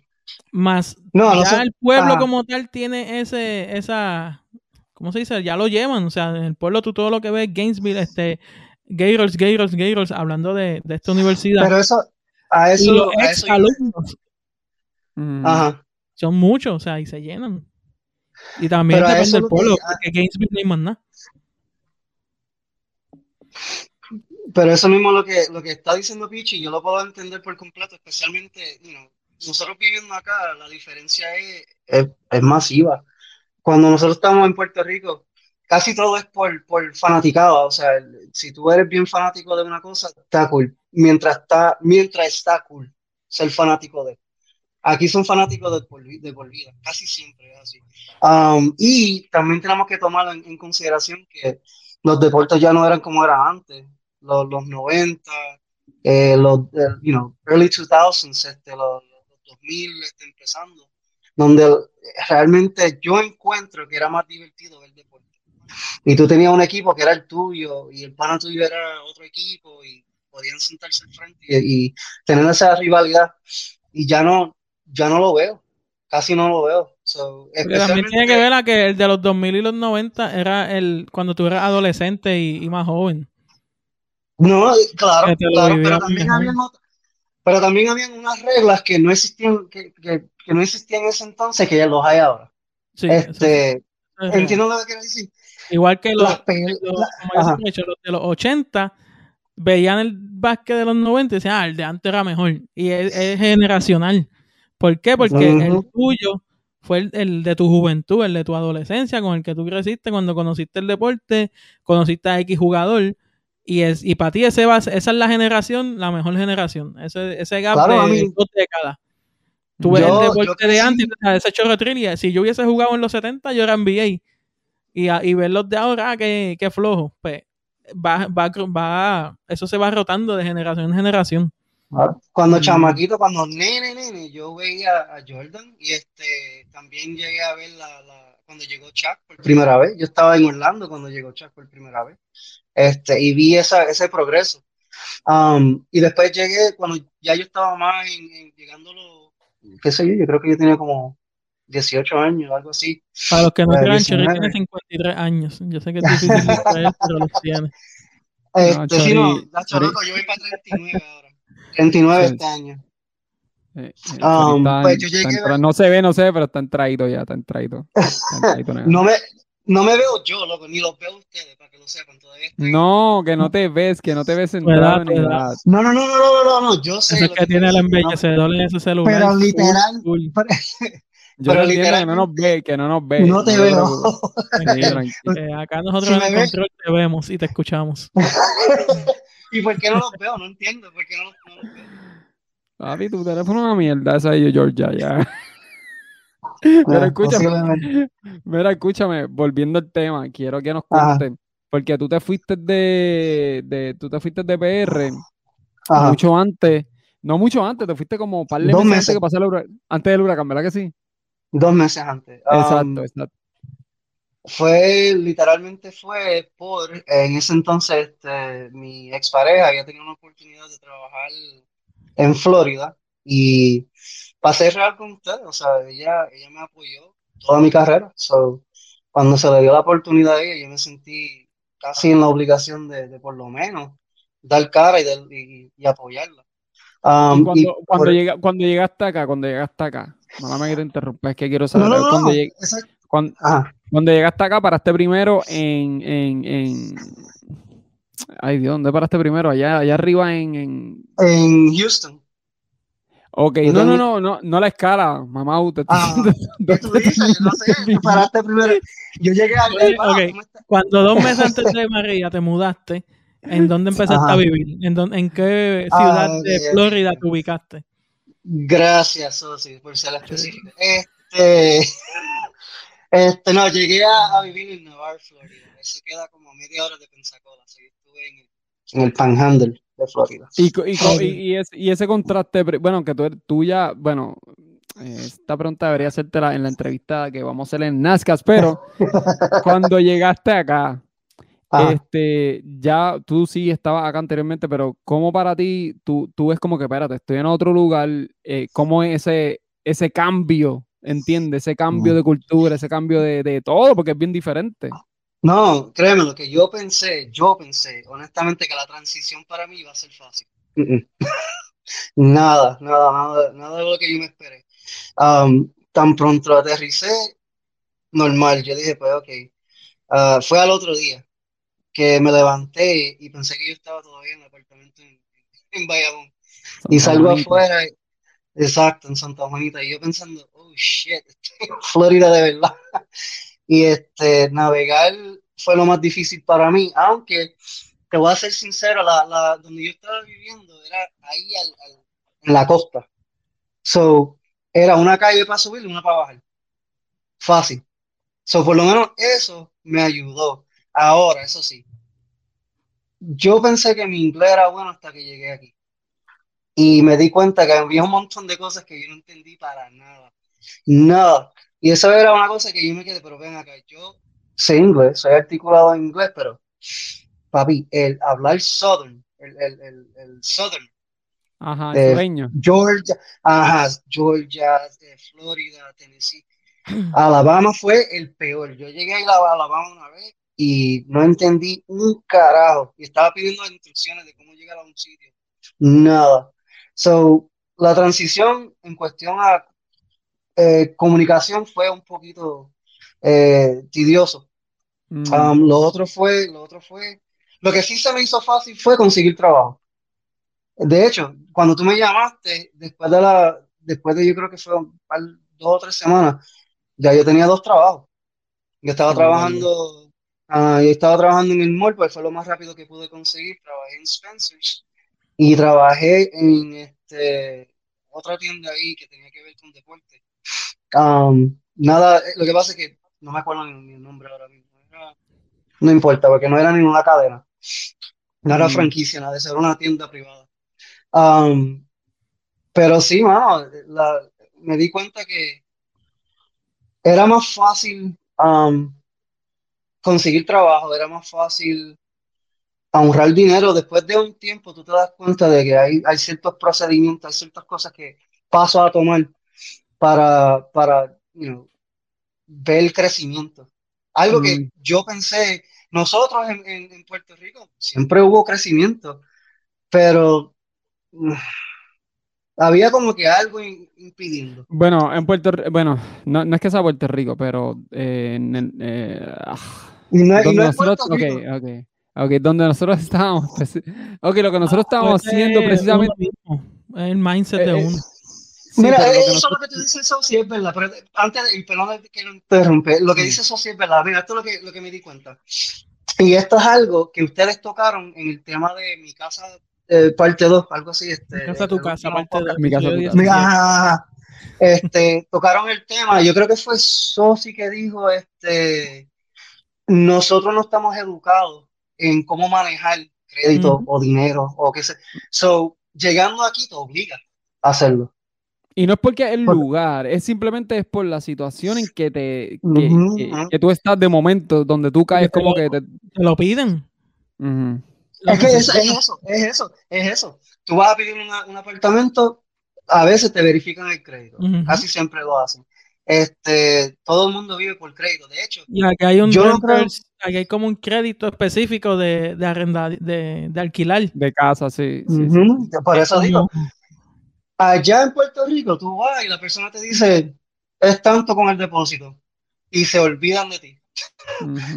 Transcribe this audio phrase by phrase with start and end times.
[0.51, 1.61] más No, ya no sé.
[1.61, 2.19] el pueblo Ajá.
[2.19, 4.43] como tal tiene ese, esa,
[4.93, 5.43] ¿cómo se dice?
[5.43, 8.39] Ya lo llevan, o sea, en el pueblo tú todo lo que ves, Gainesville, este,
[8.85, 11.63] Gators, Gators, Gators, hablando de, de esta universidad.
[11.63, 12.03] Pero eso,
[12.53, 14.17] a y eso, los a ex eso alumnos
[15.15, 15.85] mm, Ajá.
[16.13, 17.65] son muchos, o sea, y se llenan.
[18.59, 20.79] Y también Pero depende eso del lo que- pueblo, a- porque Gainesville no hay más
[20.79, 21.03] nada.
[24.53, 27.57] Pero eso mismo lo que, lo que está diciendo Pichi, yo lo puedo entender por
[27.57, 29.09] completo, especialmente, you know,
[29.47, 33.03] nosotros viviendo acá, la diferencia es, es, es masiva.
[33.61, 35.25] Cuando nosotros estamos en Puerto Rico,
[35.73, 39.63] casi todo es por, por fanaticada, o sea, el- si tú eres bien fanático de
[39.63, 42.93] una cosa, está cool, mientras está, mientras está cool
[43.27, 44.19] ser fanático de.
[44.83, 47.79] Aquí son fanáticos de por, de por vida, casi siempre es así.
[48.21, 51.61] Um, y también tenemos que tomar en, en consideración que
[52.03, 53.85] los deportes ya no eran como eran antes,
[54.21, 55.31] los, los 90,
[56.03, 60.89] eh, los, eh, you know, early 2000s, este, los, los 2000 este, empezando,
[61.35, 61.69] donde
[62.29, 65.12] realmente yo encuentro que era más divertido ver deporte.
[66.03, 69.23] Y tú tenías un equipo que era el tuyo y el pana tuyo era otro
[69.23, 73.31] equipo y podían sentarse al frente y, y tener esa rivalidad.
[73.91, 75.63] Y ya no, ya no lo veo,
[76.09, 76.89] casi no lo veo.
[77.03, 80.75] So, también tiene que ver a que el de los 2000 y los 90 era
[80.75, 83.27] el cuando tú eras adolescente y, y más joven.
[84.37, 86.55] No, claro, claro, pero también habían
[87.43, 91.25] pero también habían unas reglas que no existían, que, que, que no existían en ese
[91.25, 92.51] entonces, que ya los hay ahora.
[92.95, 93.83] Sí, este, es
[94.15, 94.39] real.
[94.39, 95.29] entiendo lo que quiero decir.
[95.69, 96.29] Igual que los,
[96.81, 98.93] los- dicho, los de los 80
[99.55, 102.59] veían el básquet de los 90 y decían, ah, el de antes era mejor.
[102.75, 104.27] Y es, es generacional.
[104.77, 105.15] ¿Por qué?
[105.17, 106.43] Porque el tuyo
[106.81, 110.11] fue el, el de tu juventud, el de tu adolescencia, con el que tú creciste
[110.11, 111.51] cuando conociste el deporte,
[111.83, 113.15] conociste a X jugador.
[113.65, 116.99] Y, es, y para ti ese va, esa es la generación, la mejor generación.
[116.99, 118.97] Ese, ese gap Claro, de dos décadas.
[119.79, 122.17] Tú ves Yo- el yo deporte de antes, ese chorro trivia.
[122.17, 124.19] Si yo hubiese jugado en los 70, yo era NBA.
[124.93, 127.13] Y, a- y ver los de ahora, ah, que, que flojo.
[127.21, 127.41] Pues
[127.93, 131.51] va, va, va, eso se va rotando de generación en generación.
[132.31, 132.61] Cuando Mm.
[132.61, 138.01] chamaquito, cuando nene, nene, yo veía a Jordan y este también llegué a ver la,
[138.01, 139.95] la- cuando llegó Chuck por primera vez.
[139.97, 142.17] Yo estaba en Orlando cuando llegó Chuck por primera vez.
[142.75, 144.63] Este, y vi esa, ese progreso.
[145.25, 148.91] Um, y después llegué cuando ya yo estaba más en, en llegando
[149.81, 151.17] qué sé yo, yo creo que yo tenía como
[151.73, 153.03] 18 años, algo así.
[153.29, 154.39] Para los que no Pues, crean, Chori 19.
[154.39, 155.59] tiene 53 años.
[155.65, 157.71] Yo sé que es difícil de creer, pero los tiene.
[158.55, 161.27] Este, sí, no, Chori- Nacho, Chori- loco, yo voy para 39 ahora.
[161.75, 162.33] 39 Sí.
[162.33, 162.83] este año.
[163.75, 166.45] Eh, eh, Um, pues yo llegué en a no se ve, no se ve, pero
[166.45, 167.87] está entraído ya, está entraído.
[167.95, 168.85] Está entraído, nena.
[168.87, 169.13] No me,
[169.65, 172.19] no me veo yo, loco, ni los veo ustedes, para que lo sepan.
[172.19, 175.27] Todavía estoy- No, que no te ves, que no te ves centrado tu ni edad.
[175.29, 175.55] nada.
[175.65, 177.15] No, no, no, no, no, no, no, yo sé.
[177.15, 179.11] Eso es lo que tiene el embellecedor en ese celular.
[179.19, 180.27] Pero literal, full.
[181.37, 183.21] Yo Pero que no nos ve, que no nos ve.
[183.21, 183.87] No te veo.
[185.35, 188.11] Eh, acá nosotros Si en el ves- control te vemos y te escuchamos.
[189.51, 190.37] ¿Y por qué no los veo?
[190.37, 191.85] No entiendo, ¿por qué no los, no los veo?
[192.77, 195.27] Papi, tu teléfono es una mierda, esa de yo, Georgia, ya.
[196.61, 198.09] Pero escúchame,
[198.45, 201.17] mira, escúchame, volviendo al tema, quiero que nos Ajá.
[201.17, 205.11] cuentes, porque tú te fuiste de, de, tú te fuiste de PR
[205.89, 206.09] Ajá.
[206.09, 206.85] mucho antes,
[207.21, 209.09] no mucho antes, te fuiste como un par de Dos meses, meses.
[209.09, 210.93] antes que pasara el antes del huracán, ¿verdad que sí?
[211.61, 212.41] Dos meses antes.
[212.51, 213.37] Um, exacto, exacto.
[214.45, 220.79] Fue, literalmente fue por, en ese entonces, este, mi expareja había tenido una oportunidad de
[220.79, 221.29] trabajar
[222.17, 223.87] en Florida y
[224.41, 228.63] pasé real con ustedes, o sea, ella, ella me apoyó toda mi carrera, so,
[229.11, 232.89] cuando se le dio la oportunidad a ella, yo me sentí casi en la obligación
[232.89, 233.91] de, de por lo menos
[234.41, 236.45] dar cara y, de- y- y apoyarla.
[237.03, 240.75] Um, Y y cuando, cuando, por- llega, cuando llegaste acá, cuando llegaste acá, no me
[240.75, 242.93] te interrumpa, es que quiero saber, no, no, cuando, no, lleg- exacto.
[243.07, 246.95] cuando, llegaste acá, paraste primero en, en, en...
[248.39, 249.49] Ay Dios, ¿dónde paraste primero?
[249.49, 251.03] Allá, allá arriba en, en...
[251.19, 252.21] en Houston.
[253.35, 256.15] Ok, no, no, no, no, no la escala, mamá, usted Ah,
[256.67, 257.15] ¿Qué tú dices?
[257.17, 258.73] Yo no sé, paraste primero.
[259.19, 260.29] Yo llegué al Oye, ok.
[260.29, 260.63] ¿cómo estás?
[260.67, 263.03] Cuando dos meses antes de María te mudaste,
[263.41, 264.33] ¿en dónde empezaste Ajá.
[264.33, 264.77] a vivir?
[264.85, 266.59] ¿En, dónde- en qué Ah, ciudad de.
[266.71, 267.83] Florida te ubicaste?
[268.43, 270.69] Gracias, Sosi, por ser específico.
[270.77, 271.79] Este,
[273.11, 275.71] este, no, llegué a, a vivir en Navarre, Florida.
[275.79, 277.61] Eso queda como media hora de Pensacola.
[277.65, 278.49] Así que estuve en el,
[278.93, 280.49] en el Panhandle de Florida.
[280.57, 284.35] Y, y, y, y ese, y ese contraste, bueno, que tú, eres- tú ya, bueno,
[284.99, 288.81] esta pregunta debería hacerte en la entrevista que vamos a hacer en Nazcas, pero
[289.63, 291.01] cuando llegaste acá,
[291.79, 296.77] este, ya tú sí estabas acá anteriormente, pero ¿cómo para ti tú, tú ves como
[296.77, 298.09] que, espérate, estoy en otro lugar,
[298.43, 301.63] eh, ¿cómo es ese, ese cambio, entiendes?
[301.63, 304.89] Ese cambio de cultura, ese cambio de, de, todo, porque es bien diferente.
[305.41, 309.91] No, créeme, lo que yo pensé, yo pensé, honestamente, que la transición para mí iba
[309.91, 310.47] a ser fácil.
[312.15, 314.65] nada, nada, nada, nada de lo que yo me esperé.
[315.91, 317.11] tan pronto aterricé,
[318.11, 319.29] normal, yo dije, pues ok.
[320.09, 321.25] Ah, fue al otro día
[321.93, 325.21] que me levanté y pensé que yo estaba todavía en el apartamento en,
[325.71, 326.33] en Bayamón.
[326.89, 327.83] y salgo afuera,
[328.55, 331.23] exacto, en Santa Juanita, y yo pensando, oh shit,
[331.81, 332.75] Florida de verdad.
[333.67, 335.13] y este, navegar
[335.57, 337.55] fue lo más difícil para mí, aunque
[338.09, 341.51] te voy a ser sincero, la, la donde yo estaba viviendo era ahí
[342.41, 343.09] en la costa.
[343.81, 344.37] So,
[344.71, 346.43] era una calle para subir y una para bajar.
[347.39, 347.83] Fácil.
[348.43, 350.65] So, por lo menos eso me ayudó.
[350.93, 351.85] Ahora, eso sí,
[353.19, 355.73] yo pensé que mi inglés era bueno hasta que llegué aquí.
[356.75, 359.89] Y me di cuenta que había un montón de cosas que yo no entendí para
[359.91, 360.33] nada.
[360.85, 361.53] Nada.
[361.79, 364.15] Y eso era una cosa que yo me quedé, pero ven acá, yo
[364.55, 366.61] sé inglés, soy articulado en inglés, pero
[367.49, 370.87] papi, el hablar southern, el, el, el, el southern.
[371.59, 372.15] Ajá, eh,
[372.59, 374.79] Georgia, ajá, Georgia,
[375.31, 376.43] Florida, Tennessee.
[377.13, 378.75] Alabama fue el peor.
[378.75, 382.93] Yo llegué a Alabama una vez y no entendí un carajo.
[382.97, 385.31] Y estaba pidiendo instrucciones de cómo llegar a un sitio.
[385.79, 386.51] Nada.
[386.93, 389.65] So, la transición en cuestión a
[390.55, 392.71] eh, comunicación fue un poquito
[393.21, 394.49] eh, tedioso.
[395.09, 395.33] Mm.
[395.33, 397.21] Um, lo otro fue, lo otro fue,
[397.61, 399.81] lo que sí se me hizo fácil fue conseguir trabajo.
[400.75, 404.73] De hecho, cuando tú me llamaste, después de la, después de yo creo que fue
[404.73, 406.47] dos o tres semanas,
[406.97, 408.05] ya yo tenía dos trabajos.
[408.81, 410.02] Yo estaba trabajando
[410.47, 413.57] Ah, yo estaba trabajando en el mall, pues fue lo más rápido que pude conseguir.
[413.63, 414.85] Trabajé en Spencer's
[415.37, 417.73] y trabajé en este,
[418.09, 420.23] otra tienda ahí que tenía que ver con deporte.
[421.75, 424.69] nada, eh, lo que pasa es que no me acuerdo ni el nombre ahora mismo.
[425.79, 427.45] no importa, porque no era ninguna cadena.
[428.41, 428.71] No era mm.
[428.71, 430.47] franquicia, nada, era una tienda privada.
[432.73, 433.65] pero sí, mano,
[434.59, 435.63] me di cuenta que
[437.01, 438.17] era más fácil
[440.03, 441.97] conseguir trabajo, era más fácil
[442.91, 443.73] ahorrar dinero.
[443.73, 447.33] Después de un tiempo, tú te das cuenta de que hay, hay ciertos procedimientos, hay
[447.33, 449.27] ciertas cosas que paso a tomar
[449.97, 451.17] para, para
[452.45, 453.69] ver el crecimiento.
[454.13, 454.69] Algo que mm.
[454.75, 459.21] yo pensé, nosotros en, en, Puerto Rico siempre hubo crecimiento,
[459.89, 460.53] pero
[461.11, 461.33] mm,
[462.57, 464.65] había como que algo impidiendo.
[464.69, 468.73] Bueno, en Puerto Rico, bueno, no, no, es que sea Puerto Rico, pero eh, en,
[468.79, 471.21] eh, ah, y no, y no nosotros, ok,
[471.55, 471.85] ok.
[472.15, 473.51] Ok, donde nosotros estábamos.
[473.55, 473.75] Pues,
[474.21, 476.29] ok, lo que nosotros estábamos pues, haciendo precisamente.
[476.95, 477.97] El mindset de eh, uno.
[478.77, 480.71] Mira, eso es lo que tú dices, eso sí es verdad.
[480.73, 484.03] Pero antes, y perdón que lo interrumpe, lo que dice eso sí es verdad.
[484.03, 485.39] Mira, esto es lo que, lo que me di cuenta.
[486.19, 489.43] Y esto es algo que ustedes tocaron en el tema de mi casa,
[489.87, 491.11] eh, parte 2, algo así.
[491.11, 492.59] Este, mi casa, tu casa, parte 2.
[492.59, 494.05] Mi casa, tu casa.
[494.59, 499.09] Este, tocaron el tema, yo creo que fue Sosi que dijo, este,
[499.87, 501.65] nosotros no estamos educados
[501.97, 504.95] en cómo manejar crédito o dinero o qué sé.
[505.29, 507.17] So, llegando aquí te obliga
[507.61, 508.13] a hacerlo.
[508.75, 512.09] Y no es porque es el lugar, es simplemente es por la situación en que
[512.09, 512.59] te
[513.51, 515.81] que, tú estás de momento donde tú caes como que te,
[516.15, 516.83] lo piden.
[517.39, 520.39] Es que es, eso, es eso, es eso.
[520.63, 522.41] Tú vas a pedir un apartamento,
[522.87, 525.63] a veces te verifican el crédito, casi siempre lo hacen
[526.05, 528.27] este, todo el mundo vive por crédito.
[528.27, 532.97] De hecho, y aquí hay un aquí hay como un crédito específico de, de arrendar,
[532.99, 534.11] de, de, alquilar.
[534.13, 535.05] De casa, sí.
[535.83, 536.49] Por eso digo,
[537.57, 540.35] allá en Puerto Rico tú vas y la persona te dice,
[540.79, 542.17] es tanto con el depósito
[542.69, 543.79] y se olvidan de ti.